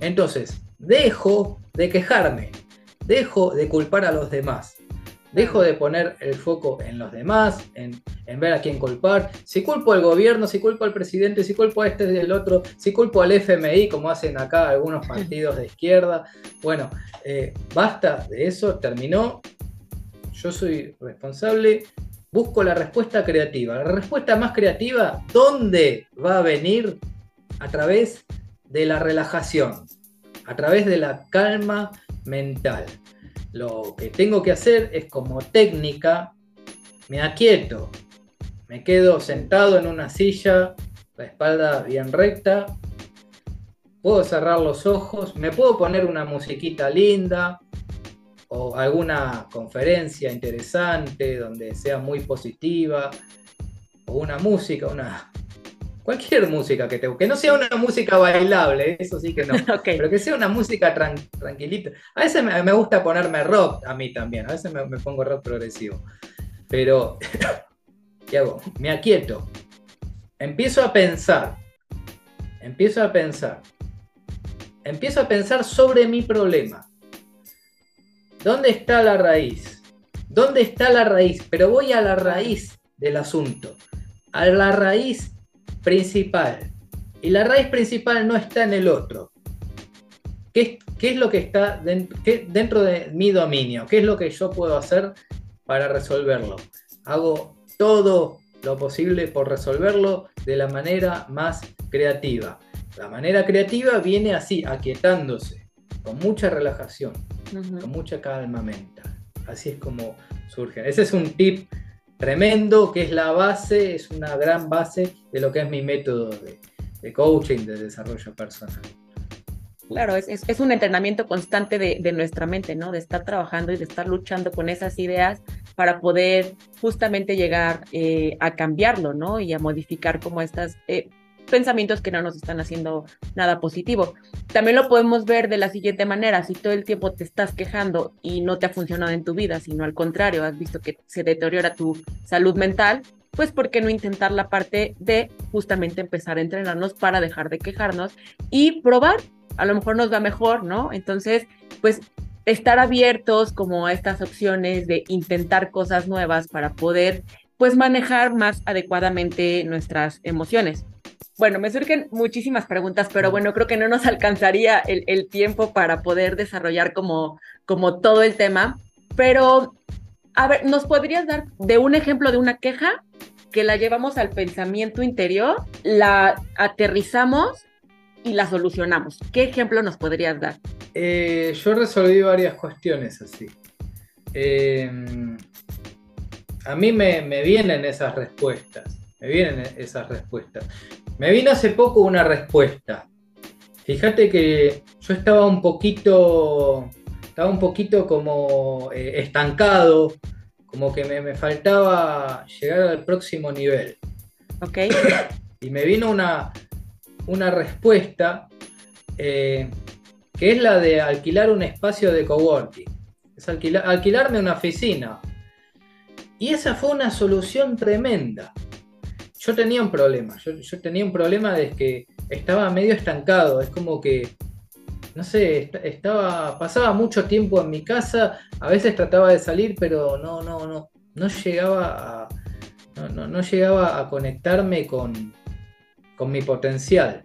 Entonces, 0.02 0.60
dejo 0.80 1.62
de 1.74 1.90
quejarme, 1.90 2.52
dejo 3.06 3.54
de 3.54 3.70
culpar 3.70 4.06
a 4.06 4.12
los 4.12 4.32
demás 4.32 4.79
Dejo 5.32 5.62
de 5.62 5.74
poner 5.76 6.16
el 6.22 6.34
foco 6.34 6.80
en 6.82 6.98
los 6.98 7.12
demás, 7.12 7.64
en, 7.76 8.02
ver 8.40 8.54
a 8.54 8.62
quién 8.62 8.80
culpar. 8.80 9.32
Si 9.44 9.62
culpo 9.62 9.94
al 9.94 10.02
gobierno, 10.02 10.48
si 10.48 10.60
culpo 10.60 10.86
al 10.86 10.94
presidente, 10.94 11.44
si 11.44 11.54
culpo 11.54 11.84
a 11.84 11.88
este 11.88 12.12
y 12.12 12.18
el 12.18 12.32
otro, 12.32 12.64
si 12.78 12.92
culpo 12.92 13.22
al 13.22 13.32
FMI, 13.32 13.90
como 13.90 14.10
hacen 14.10 14.40
acá 14.40 14.70
algunos 14.70 15.06
partidos 15.08 15.58
de 15.58 15.68
izquierda. 15.68 16.26
Bueno, 16.64 16.90
eh, 17.24 17.54
basta 17.76 18.26
de 18.30 18.48
eso, 18.48 18.80
terminó. 18.80 19.42
Yo 20.34 20.52
soy 20.52 20.96
responsable. 21.00 21.84
Busco 22.32 22.64
la 22.64 22.74
respuesta 22.74 23.24
creativa. 23.24 23.76
La 23.76 23.84
respuesta 23.84 24.36
más 24.36 24.54
creativa, 24.54 25.24
¿dónde 25.34 26.08
va 26.24 26.40
a 26.40 26.42
venir? 26.42 27.00
A 27.60 27.68
través 27.68 28.26
de 28.70 28.86
la 28.86 29.00
relajación, 29.00 29.86
a 30.46 30.56
través 30.56 30.86
de 30.86 30.98
la 30.98 31.26
calma 31.30 31.92
mental. 32.24 32.86
Lo 33.52 33.96
que 33.98 34.10
tengo 34.10 34.44
que 34.44 34.52
hacer 34.52 34.92
es 34.94 35.06
como 35.06 35.40
técnica, 35.40 36.34
me 37.08 37.22
aquieto, 37.22 37.90
me 38.68 38.84
quedo 38.84 39.20
sentado 39.20 39.80
en 39.80 39.88
una 39.88 40.10
silla, 40.10 40.76
la 41.18 41.26
espalda 41.26 41.82
bien 41.82 42.12
recta, 42.12 42.68
puedo 44.02 44.24
cerrar 44.24 44.60
los 44.60 44.86
ojos, 44.86 45.36
me 45.36 45.52
puedo 45.52 45.78
poner 45.78 46.06
una 46.06 46.26
musiquita 46.26 46.90
linda 46.90 47.60
o 48.50 48.76
alguna 48.76 49.48
conferencia 49.52 50.32
interesante 50.32 51.38
donde 51.38 51.76
sea 51.76 51.98
muy 51.98 52.22
positiva 52.22 53.10
o 54.06 54.14
una 54.14 54.38
música, 54.38 54.88
una 54.88 55.32
cualquier 56.10 56.50
música 56.50 56.88
que 56.88 56.98
te 56.98 57.08
que 57.20 57.28
no 57.28 57.36
sea 57.36 57.54
una 57.54 57.70
música 57.78 58.18
bailable, 58.18 58.98
eso 58.98 59.20
sí 59.20 59.36
que 59.36 59.46
no, 59.46 59.54
pero 59.86 60.10
que 60.10 60.18
sea 60.18 60.34
una 60.34 60.48
música 60.48 60.92
tranquilita. 60.92 61.92
A 62.16 62.24
veces 62.24 62.44
me, 62.44 62.72
gusta 62.72 63.04
ponerme 63.04 63.44
rock 63.44 63.86
a 63.86 63.94
mí 63.94 64.12
también, 64.12 64.50
a 64.50 64.54
veces 64.54 64.74
me, 64.74 64.84
me 64.88 64.98
pongo 64.98 65.24
rock 65.24 65.44
progresivo, 65.44 66.04
pero 66.68 67.20
¿qué 68.26 68.40
hago? 68.40 68.60
Me 68.80 68.90
aquieto, 68.90 69.52
empiezo 70.40 70.84
a 70.84 70.92
pensar, 70.92 71.58
empiezo 72.60 73.04
a 73.04 73.12
pensar 73.12 73.62
empiezo 74.84 75.22
a 75.22 75.28
pensar 75.28 75.64
sobre 75.64 76.08
mi 76.08 76.24
problema. 76.24 76.90
¿Dónde 78.44 78.72
está 78.72 79.04
la 79.04 79.16
raíz? 79.16 79.84
¿Dónde 80.28 80.62
está 80.62 80.90
la 80.90 81.04
raíz? 81.04 81.46
Pero 81.52 81.70
voy 81.70 81.94
a 81.94 82.02
la 82.02 82.16
raíz 82.16 82.80
del 82.98 83.18
asunto, 83.18 83.76
a 84.32 84.48
la 84.48 84.72
raíz 84.72 85.36
principal. 85.84 86.72
Y 87.22 87.30
la 87.30 87.44
raíz 87.44 87.68
principal 87.68 88.28
no 88.28 88.36
está 88.36 88.64
en 88.64 88.74
el 88.74 88.88
otro. 88.88 89.32
¿Qué, 90.54 90.80
es 91.02 91.16
lo 91.16 91.30
que 91.30 91.38
está 91.38 91.82
dentro 91.82 92.82
de 92.82 93.12
mi 93.14 93.32
dominio? 93.32 93.86
¿Qué 93.86 94.00
es 94.00 94.04
lo 94.04 94.18
que 94.18 94.30
yo 94.30 94.50
puedo 94.50 94.78
hacer 94.78 95.14
para 95.66 95.88
resolverlo? 95.88 96.58
Hago 97.06 97.56
todo 97.78 98.40
lo 98.64 98.78
posible 98.78 99.28
por 99.28 99.48
resolverlo 99.48 100.28
de 100.46 100.58
la 100.58 100.68
manera 100.68 101.26
más 101.30 101.62
creativa. 101.90 102.60
La 102.98 103.08
manera 103.08 103.46
creativa 103.46 104.00
viene 104.00 104.34
así, 104.34 104.66
aquietándose, 104.66 105.70
con 106.04 106.20
mucha 106.20 106.50
relajación, 106.50 107.14
con 107.80 107.90
mucha 107.92 108.20
calma 108.20 108.62
mental. 108.62 109.18
Así 109.48 109.70
es 109.70 109.76
como 109.78 110.16
surge. 110.50 110.88
Ese 110.88 111.04
es 111.04 111.14
un 111.14 111.32
tip 111.32 111.72
tremendo 112.20 112.92
que 112.92 113.04
es 113.04 113.12
la 113.12 113.32
base, 113.32 113.96
es 113.96 114.12
una 114.12 114.36
gran 114.36 114.70
base 114.70 115.16
de 115.32 115.40
lo 115.40 115.52
que 115.54 115.62
es 115.62 115.70
mi 115.70 115.82
método 115.82 116.30
de, 117.02 117.14
coaching, 117.14 117.66
de 117.66 117.78
desarrollo 117.78 118.36
personal. 118.36 118.82
Claro, 119.88 120.16
es, 120.18 120.60
un 120.60 120.72
entrenamiento 120.72 121.28
constante 121.28 121.80
de, 121.80 122.12
nuestra 122.12 122.46
mente, 122.46 122.76
¿no? 122.76 122.92
De 122.92 123.00
estar 123.00 123.24
trabajando 123.24 123.72
y 123.72 123.78
de 123.78 123.86
estar 123.86 124.08
luchando 124.08 124.52
con 124.52 124.70
esas 124.70 125.00
ideas 125.00 125.42
para 125.76 126.02
poder 126.02 126.56
justamente 126.82 127.38
llegar 127.38 127.86
eh, 127.94 128.38
a 128.42 128.56
cambiarlo, 128.56 129.14
¿no? 129.14 129.40
Y 129.40 129.54
a 129.54 129.60
modificar 129.60 130.20
como 130.20 130.42
estas 130.42 130.78
eh, 130.88 131.10
pensamientos 131.50 132.02
que 132.02 132.12
no 132.12 132.22
nos 132.22 132.36
están 132.36 132.60
haciendo 132.60 133.06
nada 133.36 133.60
positivo. 133.60 134.14
También 134.52 134.76
lo 134.76 134.88
podemos 134.88 135.26
ver 135.26 135.50
de 135.50 135.58
la 135.58 135.70
siguiente 135.70 136.06
manera, 136.06 136.44
si 136.44 136.54
todo 136.54 136.74
el 136.74 136.86
tiempo 136.86 137.12
te 137.12 137.24
estás 137.24 137.54
quejando 137.54 138.14
y 138.22 138.42
no 138.42 138.58
te 138.60 138.68
ha 138.68 138.70
funcionado 138.70 139.12
en 139.12 139.24
tu 139.24 139.34
vida, 139.34 139.60
sino 139.60 139.84
al 139.84 139.94
contrario, 139.94 140.44
has 140.44 140.58
visto 140.58 140.80
que 140.80 140.98
se 141.08 141.24
deteriora 141.24 141.74
tu 141.74 141.98
salud 142.24 142.56
mental, 142.56 143.02
pues 143.32 143.52
¿por 143.52 143.70
qué 143.70 143.82
no 143.82 143.90
intentar 143.90 144.32
la 144.32 144.50
parte 144.50 144.96
de 145.00 145.30
justamente 145.52 146.02
empezar 146.02 146.38
a 146.38 146.42
entrenarnos 146.42 146.94
para 146.94 147.22
dejar 147.22 147.50
de 147.50 147.60
quejarnos 147.60 148.14
y 148.50 148.82
probar? 148.82 149.18
A 149.58 149.66
lo 149.66 149.76
mejor 149.76 149.96
nos 149.96 150.12
va 150.12 150.20
mejor, 150.20 150.64
¿no? 150.64 150.92
Entonces, 150.94 151.48
pues 151.82 152.02
estar 152.46 152.80
abiertos 152.80 153.54
como 153.54 153.86
a 153.86 153.94
estas 153.94 154.22
opciones 154.22 154.88
de 154.88 155.04
intentar 155.08 155.72
cosas 155.72 156.08
nuevas 156.08 156.48
para 156.48 156.74
poder 156.74 157.24
pues 157.58 157.76
manejar 157.76 158.34
más 158.34 158.62
adecuadamente 158.66 159.64
nuestras 159.66 160.22
emociones. 160.24 160.86
Bueno, 161.38 161.60
me 161.60 161.72
surgen 161.72 162.08
muchísimas 162.12 162.66
preguntas, 162.66 163.08
pero 163.14 163.32
bueno, 163.32 163.54
creo 163.54 163.66
que 163.66 163.78
no 163.78 163.88
nos 163.88 164.06
alcanzaría 164.06 164.80
el, 164.80 165.30
tiempo 165.30 165.74
para 165.74 166.02
poder 166.02 166.36
desarrollar 166.36 166.94
como, 166.94 167.40
como 167.66 168.00
todo 168.00 168.24
el 168.24 168.36
tema. 168.36 168.78
Pero, 169.16 169.76
a 170.36 170.48
ver, 170.48 170.66
¿nos 170.66 170.86
podrías 170.86 171.26
dar 171.28 171.46
de 171.58 171.78
un 171.78 171.96
ejemplo 171.96 172.32
de 172.32 172.38
una 172.38 172.58
queja 172.58 173.04
que 173.52 173.64
la 173.64 173.78
llevamos 173.78 174.18
al 174.18 174.30
pensamiento 174.30 175.02
interior, 175.02 175.64
la 175.84 176.42
aterrizamos 176.58 177.66
y 178.24 178.34
la 178.34 178.48
solucionamos? 178.48 179.20
¿Qué 179.32 179.44
ejemplo 179.44 179.82
nos 179.82 179.98
podrías 179.98 180.40
dar? 180.40 180.56
Eh, 180.94 181.54
yo 181.64 181.74
resolví 181.74 182.22
varias 182.22 182.56
cuestiones 182.56 183.22
así. 183.22 183.48
Eh, 184.34 184.92
a 186.66 186.76
mí 186.76 186.92
me, 186.92 187.22
me 187.22 187.44
vienen 187.44 187.86
esas 187.86 188.14
respuestas. 188.14 189.00
Me 189.20 189.28
vienen 189.28 189.64
esas 189.78 190.08
respuestas. 190.08 190.66
Me 191.20 191.32
vino 191.32 191.52
hace 191.52 191.72
poco 191.72 192.00
una 192.00 192.24
respuesta. 192.24 193.06
Fíjate 193.84 194.30
que 194.30 194.84
yo 195.02 195.14
estaba 195.14 195.46
un 195.46 195.62
poquito, 195.62 196.90
estaba 197.22 197.50
un 197.50 197.60
poquito 197.60 198.08
como 198.08 198.90
eh, 198.94 199.20
estancado, 199.20 200.14
como 200.66 200.94
que 200.94 201.04
me, 201.04 201.36
faltaba 201.36 202.46
llegar 202.46 202.82
al 202.84 203.04
próximo 203.04 203.52
nivel. 203.52 203.98
Ok. 204.62 204.78
Y 205.60 205.70
me 205.70 205.84
vino 205.84 206.10
una, 206.10 206.54
una 207.28 207.52
respuesta 207.52 208.48
eh, 209.18 209.70
que 210.38 210.52
es 210.54 210.62
la 210.62 210.80
de 210.80 211.02
alquilar 211.02 211.50
un 211.50 211.64
espacio 211.64 212.14
de 212.14 212.24
coworking. 212.24 212.90
Es 213.36 213.50
alquilarme 213.50 214.40
una 214.40 214.54
oficina. 214.54 215.20
Y 216.38 216.54
esa 216.54 216.76
fue 216.76 216.92
una 216.92 217.12
solución 217.12 217.76
tremenda 217.76 218.54
yo 219.40 219.56
tenía 219.56 219.82
un 219.82 219.90
problema. 219.90 220.38
Yo, 220.38 220.82
tenía 220.82 221.06
un 221.06 221.14
problema 221.14 221.54
de 221.54 221.70
que 221.70 222.08
estaba 222.30 222.70
medio 222.70 222.94
estancado. 222.94 223.62
Es 223.62 223.70
como 223.70 224.02
que, 224.02 224.28
no 225.16 225.24
sé, 225.24 225.72
estaba, 225.84 226.60
pasaba 226.60 226.92
mucho 226.92 227.24
tiempo 227.24 227.62
en 227.62 227.70
mi 227.70 227.84
casa. 227.84 228.40
A 228.60 228.70
veces 228.70 228.96
trataba 228.96 229.32
de 229.32 229.40
salir, 229.40 229.76
pero 229.80 230.18
no, 230.18 230.42
no, 230.44 230.68
no, 230.68 230.90
no 231.16 231.28
llegaba 231.30 232.28
a, 232.28 233.10
no, 233.14 233.42
llegaba 233.42 233.98
a 233.98 234.10
conectarme 234.10 234.86
con, 234.86 235.34
con 236.18 236.32
mi 236.32 236.42
potencial. 236.42 237.24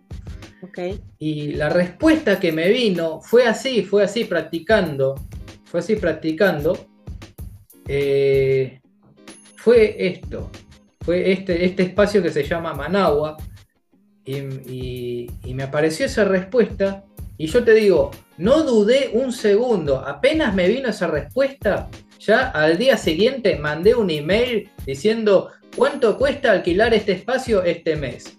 Okay. 0.62 1.00
Y 1.18 1.54
la 1.54 1.68
respuesta 1.68 2.38
que 2.38 2.52
me 2.52 2.68
vino 2.68 3.20
fue 3.22 3.46
así, 3.46 3.82
fue 3.82 4.04
así 4.04 4.24
practicando, 4.24 5.16
fue 5.64 5.80
así 5.80 5.96
practicando. 5.96 6.86
Eh, 7.88 8.80
fue 9.56 9.96
esto 9.98 10.50
fue 11.04 11.32
este, 11.32 11.64
este 11.64 11.82
espacio 11.82 12.22
que 12.22 12.30
se 12.30 12.44
llama 12.44 12.72
Managua, 12.74 13.36
y, 14.24 15.28
me 15.54 15.62
apareció 15.62 16.06
esa 16.06 16.24
respuesta, 16.24 17.04
y 17.36 17.46
yo 17.46 17.62
te 17.62 17.74
digo, 17.74 18.10
no 18.38 18.62
dudé 18.62 19.10
un 19.12 19.32
segundo, 19.32 19.98
apenas 19.98 20.54
me 20.54 20.68
vino 20.68 20.88
esa 20.88 21.06
respuesta, 21.06 21.88
ya 22.18 22.48
al 22.48 22.78
día 22.78 22.96
siguiente 22.96 23.56
mandé 23.56 23.94
un 23.94 24.10
email 24.10 24.70
diciendo 24.86 25.50
cuánto 25.76 26.16
cuesta 26.16 26.52
alquilar 26.52 26.94
este 26.94 27.12
espacio 27.12 27.62
este 27.62 27.96
mes. 27.96 28.36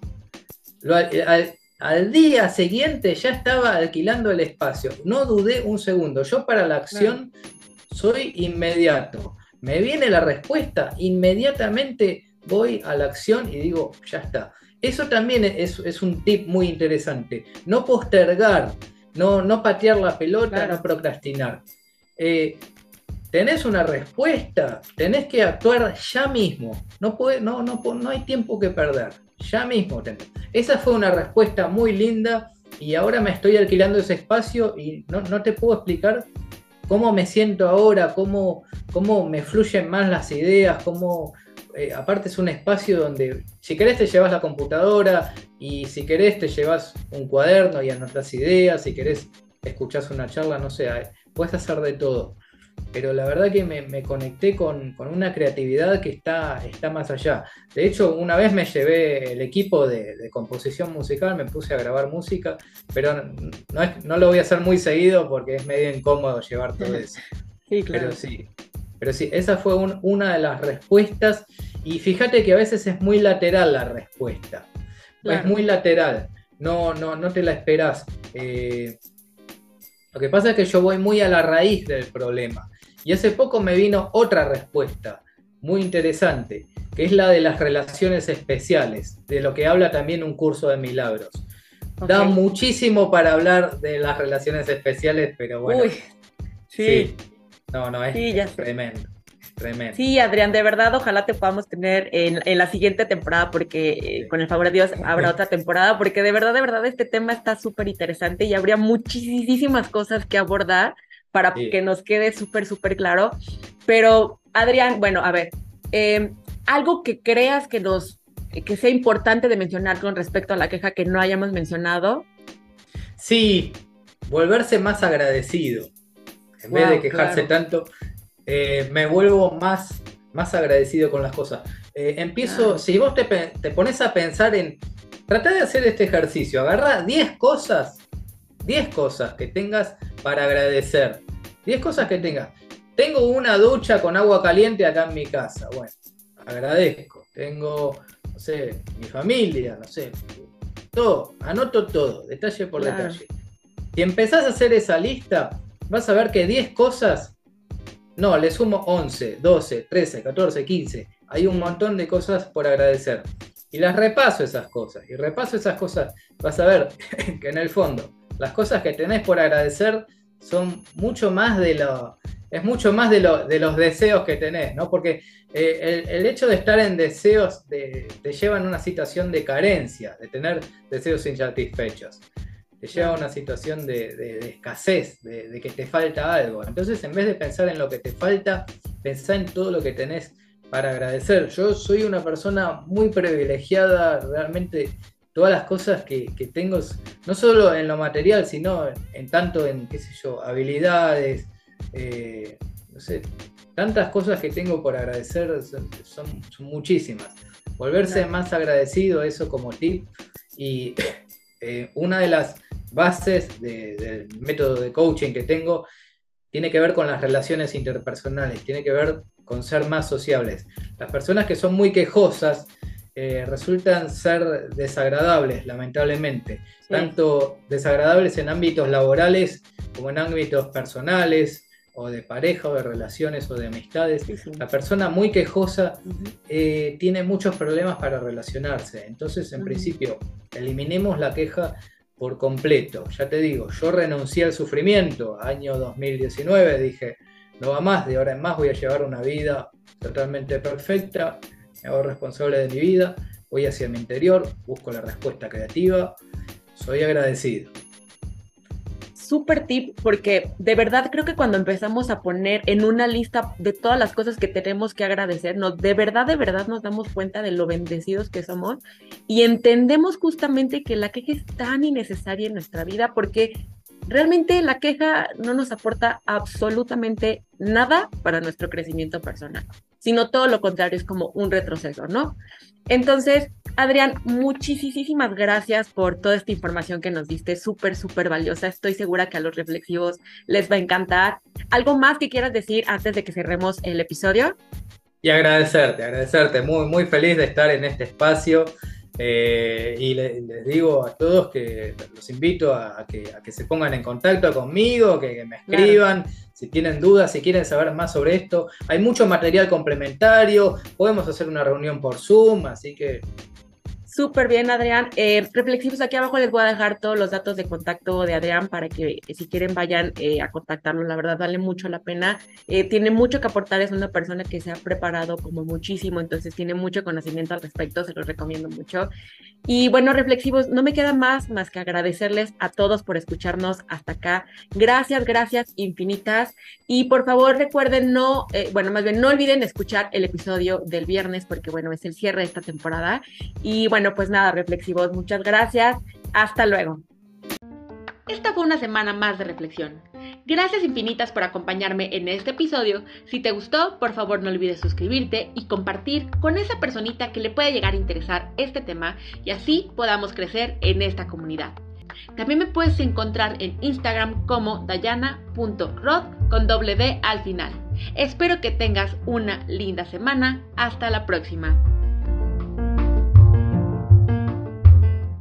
al, 1.80 2.12
día 2.12 2.50
siguiente 2.50 3.14
ya 3.14 3.30
estaba 3.30 3.76
alquilando 3.76 4.32
el 4.32 4.40
espacio, 4.40 4.92
no 5.04 5.26
dudé 5.26 5.62
un 5.62 5.78
segundo, 5.78 6.24
yo 6.24 6.46
para 6.46 6.68
la 6.68 6.78
acción 6.78 7.32
soy 7.92 8.34
inmediato. 8.36 9.38
Me 9.62 9.80
viene 9.82 10.10
la 10.10 10.20
respuesta, 10.20 10.94
inmediatamente 10.98 12.35
voy 12.48 12.82
a 12.86 12.96
la 12.96 13.06
acción 13.06 13.52
y 13.52 13.58
digo, 13.60 13.92
ya 14.06 14.20
está. 14.20 14.54
Eso 14.82 15.08
también 15.08 15.44
es, 15.46 16.02
un 16.02 16.24
tip 16.24 16.48
muy 16.48 16.68
interesante. 16.68 17.46
No 17.66 17.86
postergar, 17.86 18.74
no, 19.16 19.42
no 19.42 19.64
patear 19.64 19.98
la 19.98 20.18
pelota, 20.18 20.68
no 20.68 20.82
procrastinar. 20.82 21.64
Eh, 22.18 22.58
tenés 23.32 23.66
una 23.66 23.84
respuesta, 23.84 24.82
tenés 24.96 25.26
que 25.26 25.42
actuar 25.42 25.96
ya 25.96 26.28
mismo. 26.28 26.86
No, 27.00 27.18
puede, 27.18 27.42
no, 27.42 27.64
no, 27.64 27.82
no 27.94 28.10
hay 28.10 28.22
tiempo 28.22 28.60
que 28.60 28.70
perder. 28.70 29.14
Ya 29.40 29.66
mismo. 29.66 30.02
Esa 30.54 30.78
fue 30.78 30.94
una 30.94 31.12
respuesta 31.12 31.68
muy 31.68 31.92
linda 31.92 32.52
y 32.80 32.96
ahora 32.96 33.22
me 33.22 33.32
estoy 33.32 33.58
alquilando 33.58 34.00
ese 34.00 34.16
espacio 34.16 34.76
y 34.78 35.06
no, 35.10 35.42
te 35.42 35.54
puedo 35.54 35.76
explicar 35.76 36.26
cómo 36.88 37.12
me 37.12 37.26
siento 37.26 37.68
ahora, 37.68 38.14
cómo, 38.14 38.64
cómo 38.92 39.28
me 39.28 39.42
fluyen 39.42 39.90
más 39.90 40.10
las 40.10 40.32
ideas, 40.32 40.84
cómo, 40.84 41.34
eh, 41.76 41.94
aparte 41.94 42.30
es 42.30 42.38
un 42.38 42.48
espacio 42.48 43.00
donde 43.00 43.44
si 43.60 43.76
querés 43.76 43.98
te 43.98 44.08
llevas 44.08 44.32
la 44.32 44.42
computadora 44.42 45.34
y 45.60 45.86
si 45.86 46.06
querés 46.06 46.40
te 46.40 46.48
llevas 46.48 46.94
un 47.12 47.28
cuaderno 47.28 47.82
y 47.82 47.90
anotas 47.90 48.34
ideas, 48.34 48.84
si 48.84 48.94
querés 48.94 49.28
escuchás 49.64 50.10
una 50.12 50.28
charla, 50.28 50.58
no 50.58 50.70
sé, 50.70 50.90
puedes 51.34 51.54
hacer 51.54 51.82
de 51.82 51.94
todo. 51.94 52.38
Pero 52.92 53.14
la 53.14 53.26
verdad 53.26 53.52
que 53.52 53.64
me, 53.64 54.04
conecté 54.04 54.56
con, 54.56 54.96
una 54.98 55.34
creatividad 55.34 56.02
que 56.02 56.10
está, 56.10 56.66
está 56.66 56.90
más 56.90 57.12
allá. 57.12 57.46
De 57.74 57.86
hecho, 57.86 58.16
una 58.16 58.38
vez 58.38 58.54
me 58.54 58.66
llevé 58.66 59.34
el 59.34 59.42
equipo 59.42 59.88
de, 59.88 60.30
composición 60.30 60.94
musical, 60.94 61.36
me 61.36 61.46
puse 61.46 61.74
a 61.74 61.78
grabar 61.78 62.10
música, 62.10 62.58
pero 62.94 63.14
no, 63.74 63.82
no, 64.04 64.18
lo 64.18 64.28
voy 64.28 64.40
a 64.40 64.42
hacer 64.42 64.62
muy 64.62 64.78
seguido 64.78 65.28
porque 65.28 65.56
es 65.56 65.66
medio 65.66 65.96
incómodo 65.96 66.40
llevar 66.42 66.78
todo 66.78 66.96
eso. 66.96 67.20
Sí, 67.68 67.84
claro. 67.84 68.06
Pero 68.06 68.16
sí, 68.16 68.48
pero 69.06 69.16
sí, 69.16 69.30
esa 69.32 69.58
fue 69.58 69.76
una 70.02 70.34
de 70.34 70.40
las 70.40 70.60
respuestas 70.62 71.46
y 71.84 72.00
fíjate 72.00 72.44
que 72.44 72.54
a 72.54 72.56
veces 72.56 72.88
es 72.88 73.00
muy 73.02 73.20
lateral 73.20 73.74
la 73.74 73.84
respuesta. 73.84 74.66
Es 75.24 75.46
muy 75.46 75.62
lateral. 75.62 76.30
No, 76.58 76.96
no, 76.96 77.16
no 77.16 77.32
te 77.32 77.44
la 77.44 77.52
esperás. 77.52 78.04
Eh, 78.34 78.98
lo 80.12 80.20
que 80.20 80.30
pasa 80.30 80.50
es 80.50 80.56
que 80.56 80.66
yo 80.66 80.82
voy 80.82 80.98
muy 80.98 81.22
a 81.22 81.30
la 81.30 81.44
raíz 81.44 81.86
del 81.86 82.06
problema. 82.06 82.68
Y 83.04 83.12
hace 83.14 83.30
poco 83.30 83.60
me 83.60 83.76
vino 83.76 84.10
otra 84.14 84.50
respuesta 84.50 85.22
muy 85.62 85.82
interesante, 85.82 86.66
que 86.96 87.06
es 87.06 87.12
la 87.12 87.30
de 87.30 87.42
las 87.42 87.60
relaciones 87.60 88.28
especiales, 88.28 89.24
de 89.28 89.40
lo 89.40 89.54
que 89.54 89.68
habla 89.68 89.92
también 89.92 90.24
un 90.24 90.36
curso 90.36 90.70
de 90.70 90.78
milagros. 90.78 91.30
Da 92.08 92.24
muchísimo 92.24 93.12
para 93.12 93.34
hablar 93.34 93.80
de 93.82 94.00
las 94.00 94.18
relaciones 94.18 94.68
especiales, 94.68 95.36
pero 95.38 95.62
bueno. 95.62 95.84
Uy, 95.84 95.92
sí. 96.68 97.16
No, 97.76 97.92
no, 97.92 98.02
es 98.06 98.56
tremendo. 98.56 99.02
Tremendo. 99.54 99.98
Sí, 99.98 100.18
Adrián, 100.18 100.54
de 100.54 100.64
verdad, 100.64 100.96
ojalá 100.96 101.26
te 101.26 101.34
podamos 101.34 101.68
tener 101.68 102.10
en, 102.14 102.58
la 102.58 102.72
siguiente 102.72 103.06
temporada, 103.06 103.52
porque 103.52 103.90
eh, 104.02 104.28
con 104.30 104.40
el 104.40 104.48
favor 104.48 104.68
de 104.68 104.72
Dios 104.72 104.92
habrá 105.04 105.30
otra 105.30 105.48
temporada, 105.48 105.98
porque 105.98 106.24
de 106.24 106.32
verdad, 106.32 106.54
de 106.54 106.62
verdad, 106.62 106.86
este 106.86 107.04
tema 107.04 107.34
está 107.34 107.58
súper 107.58 107.90
interesante 107.90 108.46
y 108.46 108.54
habría 108.54 108.78
muchísimas 108.78 109.90
cosas 109.90 110.26
que 110.26 110.38
abordar 110.38 110.96
para 111.32 111.54
que 111.54 111.82
nos 111.82 112.02
quede 112.02 112.32
súper, 112.32 112.66
súper 112.66 112.96
claro. 112.96 113.32
Pero, 113.86 114.40
Adrián, 114.54 115.02
bueno, 115.02 115.20
a 115.20 115.34
ver, 115.34 115.50
em, 115.92 116.34
algo 116.66 117.04
que 117.04 117.20
creas 117.20 117.68
que 117.68 117.82
nos, 117.82 118.22
que 118.64 118.78
sea 118.78 118.90
importante 118.90 119.50
de 119.50 119.58
mencionar 119.58 120.00
con 120.00 120.16
respecto 120.16 120.54
a 120.54 120.58
la 120.58 120.70
queja 120.70 120.92
que 120.92 121.04
no 121.04 121.20
hayamos 121.20 121.52
mencionado. 121.52 122.24
Sí, 123.18 123.74
volverse 124.30 124.80
más 124.80 125.04
agradecido. 125.04 125.90
En 126.66 126.72
vez 126.72 126.90
de 126.90 127.02
quejarse 127.02 127.44
tanto, 127.44 127.86
eh, 128.46 128.90
me 128.92 129.06
vuelvo 129.06 129.52
más, 129.52 130.02
más 130.34 130.54
agradecido 130.54 131.10
con 131.10 131.24
las 131.24 131.36
cosas. 131.36 131.62
Eh, 131.94 132.16
empiezo, 132.18 132.78
si 132.78 132.98
vos 132.98 133.14
te, 133.14 133.24
te, 133.24 133.72
pones 133.72 134.02
a 134.02 134.14
pensar 134.14 134.54
en, 134.56 134.78
tratar 135.26 135.54
de 135.54 135.62
hacer 135.62 135.86
este 135.86 136.04
ejercicio, 136.04 136.62
agarra 136.62 137.02
10 137.02 137.38
cosas, 137.38 137.98
10 138.66 138.94
cosas 138.94 139.34
que 139.34 139.48
tengas 139.48 139.96
para 140.22 140.46
agradecer, 140.46 141.22
10 141.66 141.82
cosas 141.82 142.08
que 142.08 142.20
tengas. 142.20 142.50
Tengo 142.96 143.28
una 143.28 143.58
ducha 143.58 144.02
con 144.02 144.16
agua 144.16 144.42
caliente 144.42 144.86
acá 144.86 145.06
en 145.06 145.14
mi 145.14 145.26
casa, 145.26 145.70
bueno, 145.74 145.92
agradezco. 146.46 147.26
Tengo, 147.34 148.00
no 148.32 148.40
sé, 148.40 148.82
mi 149.00 149.08
familia, 149.08 149.78
no 149.80 149.88
sé, 149.88 150.12
todo, 150.92 151.36
anoto 151.42 151.86
todo, 151.86 152.26
detalle 152.26 152.68
por 152.68 152.84
detalle. 152.84 153.26
Si 153.94 154.02
empezás 154.02 154.46
a 154.46 154.50
hacer 154.50 154.74
esa 154.74 154.98
lista, 154.98 155.50
vas 155.90 156.10
a 156.10 156.14
ver 156.14 156.32
que 156.32 156.48
10 156.48 156.72
cosas 156.72 157.36
no, 158.18 158.38
le 158.38 158.50
sumo 158.50 158.78
11, 158.88 159.40
12, 159.42 159.88
13, 159.90 160.24
14, 160.24 160.66
15. 160.66 161.08
Hay 161.28 161.48
un 161.48 161.60
montón 161.60 161.98
de 161.98 162.08
cosas 162.08 162.46
por 162.46 162.66
agradecer. 162.66 163.24
Y 163.72 163.78
las 163.78 163.96
repaso 163.96 164.44
esas 164.44 164.70
cosas. 164.70 165.10
Y 165.10 165.16
repaso 165.16 165.58
esas 165.58 165.78
cosas. 165.78 166.14
Vas 166.42 166.60
a 166.60 166.66
ver 166.66 166.88
que 167.42 167.50
en 167.50 167.58
el 167.58 167.70
fondo, 167.70 168.14
las 168.40 168.54
cosas 168.54 168.82
que 168.82 168.94
tenés 168.94 169.22
por 169.22 169.40
agradecer 169.40 170.06
son 170.40 170.84
mucho 170.96 171.32
más 171.32 171.58
de 171.58 171.76
lo. 171.76 172.18
Es 172.50 172.64
mucho 172.64 172.94
más 172.94 173.10
de, 173.10 173.20
lo, 173.20 173.46
de 173.46 173.60
los 173.60 173.76
deseos 173.76 174.24
que 174.24 174.38
tenés, 174.38 174.76
¿no? 174.76 174.90
Porque 174.90 175.24
eh, 175.54 176.06
el, 176.08 176.26
hecho 176.26 176.48
de 176.48 176.56
estar 176.56 176.80
en 176.80 176.96
deseos 176.96 177.66
te 177.68 178.08
lleva 178.32 178.58
a 178.60 178.62
una 178.62 178.80
situación 178.80 179.30
de 179.30 179.44
carencia, 179.44 180.16
de 180.22 180.28
tener 180.30 180.62
deseos 180.90 181.26
insatisfechos 181.26 182.22
te 182.86 182.92
lleva 182.92 183.10
a 183.10 183.18
una 183.18 183.30
situación 183.30 183.86
de, 183.86 184.40
escasez, 184.40 185.22
de, 185.24 185.60
que 185.62 185.70
te 185.70 185.88
falta 185.88 186.34
algo. 186.34 186.64
Entonces, 186.64 187.04
en 187.04 187.14
vez 187.14 187.26
de 187.26 187.36
pensar 187.36 187.68
en 187.70 187.80
lo 187.80 187.90
que 187.90 188.00
te 188.00 188.12
falta, 188.12 188.66
pensá 189.02 189.36
en 189.36 189.46
todo 189.46 189.72
lo 189.72 189.82
que 189.82 189.94
tenés 189.94 190.34
para 190.70 190.92
agradecer. 190.92 191.50
Yo 191.50 191.74
soy 191.74 192.04
una 192.04 192.24
persona 192.24 192.82
muy 192.86 193.10
privilegiada, 193.10 194.20
realmente 194.20 194.90
todas 195.34 195.52
las 195.52 195.64
cosas 195.64 196.04
que, 196.04 196.30
tengo, 196.54 196.80
no 197.26 197.36
solo 197.36 197.74
en 197.74 197.88
lo 197.88 197.98
material, 197.98 198.46
sino 198.46 198.88
en 199.14 199.30
tanto 199.30 199.66
en, 199.66 199.88
qué 199.88 199.98
sé 199.98 200.12
yo, 200.22 200.44
habilidades, 200.44 201.48
eh, 201.92 202.58
no 202.94 203.00
sé, 203.00 203.22
tantas 203.74 204.10
cosas 204.10 204.40
que 204.40 204.50
tengo 204.50 204.82
por 204.84 204.96
agradecer 204.96 205.52
son, 206.04 206.42
muchísimas. 206.60 207.30
Volverse 207.78 208.26
más 208.26 208.54
agradecido, 208.54 209.24
eso 209.24 209.50
como 209.50 209.72
tip. 209.72 210.08
Y 210.56 210.96
eh, 211.60 211.90
una 211.96 212.20
de 212.20 212.28
las 212.28 212.56
bases 212.96 213.62
del 213.62 214.28
método 214.40 214.76
de 214.82 214.92
coaching 214.92 215.34
que 215.34 215.44
tengo 215.44 215.86
tiene 216.50 216.72
que 216.72 216.80
ver 216.80 216.94
con 216.94 217.06
las 217.06 217.20
relaciones 217.20 217.76
interpersonales, 217.76 218.62
tiene 218.62 218.82
que 218.82 218.94
ver 218.94 219.24
con 219.44 219.62
ser 219.62 219.90
más 219.90 220.08
sociables. 220.08 220.66
Las 220.98 221.12
personas 221.12 221.46
que 221.46 221.56
son 221.56 221.74
muy 221.74 221.92
quejosas 221.92 222.66
eh, 223.14 223.46
resultan 223.46 224.10
ser 224.10 224.70
desagradables, 224.70 225.66
lamentablemente, 225.66 226.62
tanto 226.90 227.60
desagradables 227.70 228.38
en 228.38 228.50
ámbitos 228.50 228.90
laborales 228.90 229.64
como 229.96 230.10
en 230.10 230.18
ámbitos 230.18 230.68
personales 230.68 231.66
o 231.94 232.10
de 232.10 232.24
pareja 232.24 232.70
o 232.70 232.74
de 232.74 232.84
relaciones 232.84 233.50
o 233.50 233.56
de 233.56 233.68
amistades. 233.68 234.26
La 234.58 234.68
persona 234.68 235.10
muy 235.10 235.32
quejosa 235.32 236.02
eh, 236.50 236.98
tiene 237.00 237.24
muchos 237.24 237.56
problemas 237.56 237.98
para 237.98 238.20
relacionarse. 238.20 239.06
Entonces, 239.08 239.52
en 239.54 239.64
principio, 239.64 240.20
eliminemos 240.56 241.20
la 241.20 241.34
queja 241.34 241.76
por 242.18 242.38
completo. 242.38 243.04
Ya 243.10 243.30
te 243.30 243.38
digo, 243.38 243.70
yo 243.70 243.92
renuncié 243.92 244.46
al 244.46 244.54
sufrimiento, 244.54 245.38
año 245.42 245.78
2019, 245.78 246.80
dije, 246.80 247.18
no 247.60 247.72
va 247.72 247.82
más, 247.82 248.08
de 248.08 248.18
ahora 248.18 248.34
en 248.34 248.42
más 248.42 248.58
voy 248.58 248.70
a 248.70 248.74
llevar 248.74 249.04
una 249.04 249.22
vida 249.22 249.70
totalmente 250.00 250.60
perfecta, 250.60 251.40
me 251.84 251.90
hago 251.90 252.04
responsable 252.04 252.60
de 252.60 252.70
mi 252.70 252.80
vida, 252.80 253.16
voy 253.50 253.66
hacia 253.66 253.90
mi 253.90 253.98
interior, 253.98 254.48
busco 254.66 254.92
la 254.92 255.02
respuesta 255.02 255.50
creativa, 255.50 256.16
soy 256.74 257.04
agradecido 257.04 257.72
súper 259.28 259.68
tip 259.68 260.00
porque 260.02 260.52
de 260.60 260.76
verdad 260.76 261.10
creo 261.12 261.26
que 261.26 261.36
cuando 261.36 261.58
empezamos 261.58 262.10
a 262.10 262.22
poner 262.22 262.62
en 262.66 262.84
una 262.84 263.08
lista 263.08 263.54
de 263.58 263.74
todas 263.74 264.00
las 264.00 264.14
cosas 264.14 264.38
que 264.38 264.48
tenemos 264.48 264.94
que 264.94 265.04
agradecernos, 265.04 265.78
de 265.78 265.94
verdad, 265.94 266.26
de 266.26 266.36
verdad 266.36 266.68
nos 266.68 266.82
damos 266.82 267.10
cuenta 267.10 267.42
de 267.42 267.52
lo 267.52 267.68
bendecidos 267.68 268.30
que 268.30 268.44
somos 268.44 268.80
y 269.28 269.42
entendemos 269.42 270.18
justamente 270.18 270.84
que 270.84 270.96
la 270.96 271.10
queja 271.10 271.34
es 271.34 271.46
tan 271.46 271.84
innecesaria 271.84 272.48
en 272.48 272.54
nuestra 272.54 272.84
vida 272.84 273.14
porque 273.14 273.54
realmente 274.08 274.62
la 274.62 274.80
queja 274.80 275.30
no 275.38 275.54
nos 275.54 275.72
aporta 275.72 276.22
absolutamente 276.26 277.44
nada 277.58 278.10
para 278.24 278.42
nuestro 278.42 278.70
crecimiento 278.70 279.22
personal, 279.22 279.66
sino 280.00 280.30
todo 280.30 280.48
lo 280.48 280.62
contrario, 280.62 280.98
es 280.98 281.04
como 281.04 281.30
un 281.30 281.52
retroceso, 281.52 282.08
¿no? 282.08 282.36
Entonces, 282.88 283.50
Adrián, 283.78 284.14
muchísimas 284.24 285.36
gracias 285.36 285.90
por 285.90 286.16
toda 286.22 286.36
esta 286.36 286.54
información 286.54 287.02
que 287.02 287.12
nos 287.12 287.28
diste, 287.28 287.58
súper, 287.58 287.98
súper 287.98 288.30
valiosa. 288.30 288.68
Estoy 288.68 288.94
segura 288.94 289.28
que 289.28 289.36
a 289.36 289.42
los 289.42 289.54
reflexivos 289.56 290.18
les 290.48 290.72
va 290.72 290.78
a 290.78 290.80
encantar. 290.80 291.40
¿Algo 291.72 291.98
más 291.98 292.18
que 292.18 292.30
quieras 292.30 292.54
decir 292.54 292.86
antes 292.88 293.14
de 293.14 293.26
que 293.26 293.34
cerremos 293.34 293.80
el 293.84 294.00
episodio? 294.00 294.56
Y 295.22 295.30
agradecerte, 295.30 296.04
agradecerte, 296.04 296.62
muy, 296.62 296.86
muy 296.86 297.06
feliz 297.06 297.36
de 297.36 297.46
estar 297.46 297.70
en 297.70 297.84
este 297.84 298.06
espacio. 298.06 298.64
Eh, 299.18 299.96
y 299.98 300.14
les 300.14 300.66
digo 300.66 301.06
a 301.06 301.16
todos 301.16 301.50
que 301.50 301.96
los 302.14 302.30
invito 302.30 302.74
a, 302.74 303.06
que, 303.06 303.52
se 303.52 303.66
pongan 303.66 303.94
en 303.94 304.04
contacto 304.04 304.54
conmigo, 304.54 305.20
que, 305.20 305.44
me 305.46 305.58
escriban, 305.58 306.26
si 306.54 306.68
tienen 306.68 307.02
dudas, 307.02 307.32
si 307.34 307.42
quieren 307.42 307.66
saber 307.66 307.92
más 307.94 308.14
sobre 308.14 308.36
esto. 308.36 308.68
Hay 308.88 309.00
mucho 309.00 309.26
material 309.26 309.68
complementario, 309.68 310.78
podemos 310.96 311.28
hacer 311.28 311.50
una 311.50 311.64
reunión 311.64 312.00
por 312.00 312.16
Zoom, 312.16 312.68
así 312.68 312.96
que 312.96 313.20
Súper 314.16 314.48
bien, 314.48 314.72
Adrián. 314.72 315.10
Eh, 315.18 315.46
reflexivos, 315.52 316.00
aquí 316.00 316.16
abajo 316.16 316.40
les 316.40 316.50
voy 316.50 316.62
a 316.62 316.68
dejar 316.68 317.02
todos 317.02 317.20
los 317.20 317.32
datos 317.32 317.58
de 317.58 317.66
contacto 317.66 318.26
de 318.26 318.34
Adrián 318.34 318.70
para 318.70 318.88
que 318.88 319.20
eh, 319.28 319.34
si 319.34 319.46
quieren 319.50 319.74
vayan 319.74 320.14
eh, 320.22 320.42
a 320.42 320.52
contactarlo. 320.52 321.04
La 321.04 321.18
verdad, 321.18 321.38
vale 321.38 321.58
mucho 321.58 321.90
la 321.90 322.00
pena. 322.00 322.40
Tiene 322.66 323.12
mucho 323.12 323.42
que 323.42 323.48
aportar, 323.48 323.82
es 323.82 323.92
una 323.92 324.08
persona 324.12 324.46
que 324.46 324.62
se 324.62 324.72
ha 324.72 324.76
preparado 324.76 325.36
como 325.36 325.66
muchísimo, 325.66 326.22
entonces 326.22 326.56
tiene 326.56 326.74
mucho 326.74 327.04
conocimiento 327.04 327.56
al 327.56 327.62
respecto, 327.62 328.06
se 328.06 328.14
los 328.14 328.26
recomiendo 328.26 328.70
mucho. 328.70 329.10
Y 329.68 329.90
bueno, 329.90 330.14
reflexivos, 330.14 330.70
no 330.70 330.84
me 330.84 330.94
queda 330.94 331.14
más 331.14 331.50
más 331.50 331.70
que 331.70 331.80
agradecerles 331.80 332.54
a 332.60 332.70
todos 332.70 333.04
por 333.04 333.18
escucharnos 333.18 333.80
hasta 333.90 334.14
acá. 334.14 334.46
Gracias, 334.72 335.26
gracias 335.26 335.74
infinitas. 335.76 336.56
Y 336.88 337.06
por 337.06 337.26
favor 337.26 337.58
recuerden 337.58 338.14
no, 338.14 338.48
bueno, 338.72 338.92
más 338.92 339.04
bien 339.04 339.20
no 339.20 339.28
olviden 339.28 339.62
escuchar 339.64 340.10
el 340.14 340.24
episodio 340.24 340.84
del 340.86 341.06
viernes 341.06 341.46
porque 341.46 341.72
bueno, 341.72 341.92
es 341.92 342.06
el 342.06 342.14
cierre 342.14 342.42
de 342.42 342.46
esta 342.46 342.62
temporada. 342.62 343.22
Y 343.64 343.88
bueno, 343.88 344.05
pues 344.14 344.30
nada, 344.30 344.52
reflexivos, 344.52 345.12
muchas 345.14 345.42
gracias. 345.42 345.98
Hasta 346.34 346.66
luego. 346.66 347.00
Esta 348.28 348.54
fue 348.54 348.64
una 348.64 348.78
semana 348.78 349.14
más 349.14 349.38
de 349.38 349.46
reflexión. 349.46 350.02
Gracias 350.48 350.84
infinitas 350.84 351.32
por 351.32 351.44
acompañarme 351.44 352.10
en 352.16 352.28
este 352.28 352.52
episodio. 352.52 353.04
Si 353.26 353.40
te 353.40 353.52
gustó, 353.52 354.00
por 354.00 354.14
favor 354.14 354.42
no 354.42 354.50
olvides 354.50 354.80
suscribirte 354.80 355.52
y 355.56 355.68
compartir 355.68 356.30
con 356.40 356.58
esa 356.58 356.80
personita 356.80 357.32
que 357.32 357.40
le 357.40 357.52
puede 357.52 357.72
llegar 357.72 357.94
a 357.94 357.98
interesar 357.98 358.52
este 358.58 358.82
tema 358.82 359.18
y 359.44 359.52
así 359.52 359.92
podamos 359.96 360.34
crecer 360.34 360.78
en 360.82 361.02
esta 361.02 361.28
comunidad. 361.28 361.74
También 362.36 362.60
me 362.60 362.68
puedes 362.68 363.00
encontrar 363.00 363.62
en 363.62 363.78
Instagram 363.82 364.46
como 364.46 364.86
dayana.rod 364.86 366.24
con 366.50 366.68
doble 366.68 366.96
D 366.96 367.20
al 367.24 367.44
final. 367.44 367.72
Espero 368.16 368.62
que 368.62 368.72
tengas 368.72 369.16
una 369.26 369.64
linda 369.68 370.06
semana. 370.06 370.64
Hasta 370.76 371.10
la 371.10 371.26
próxima. 371.26 371.76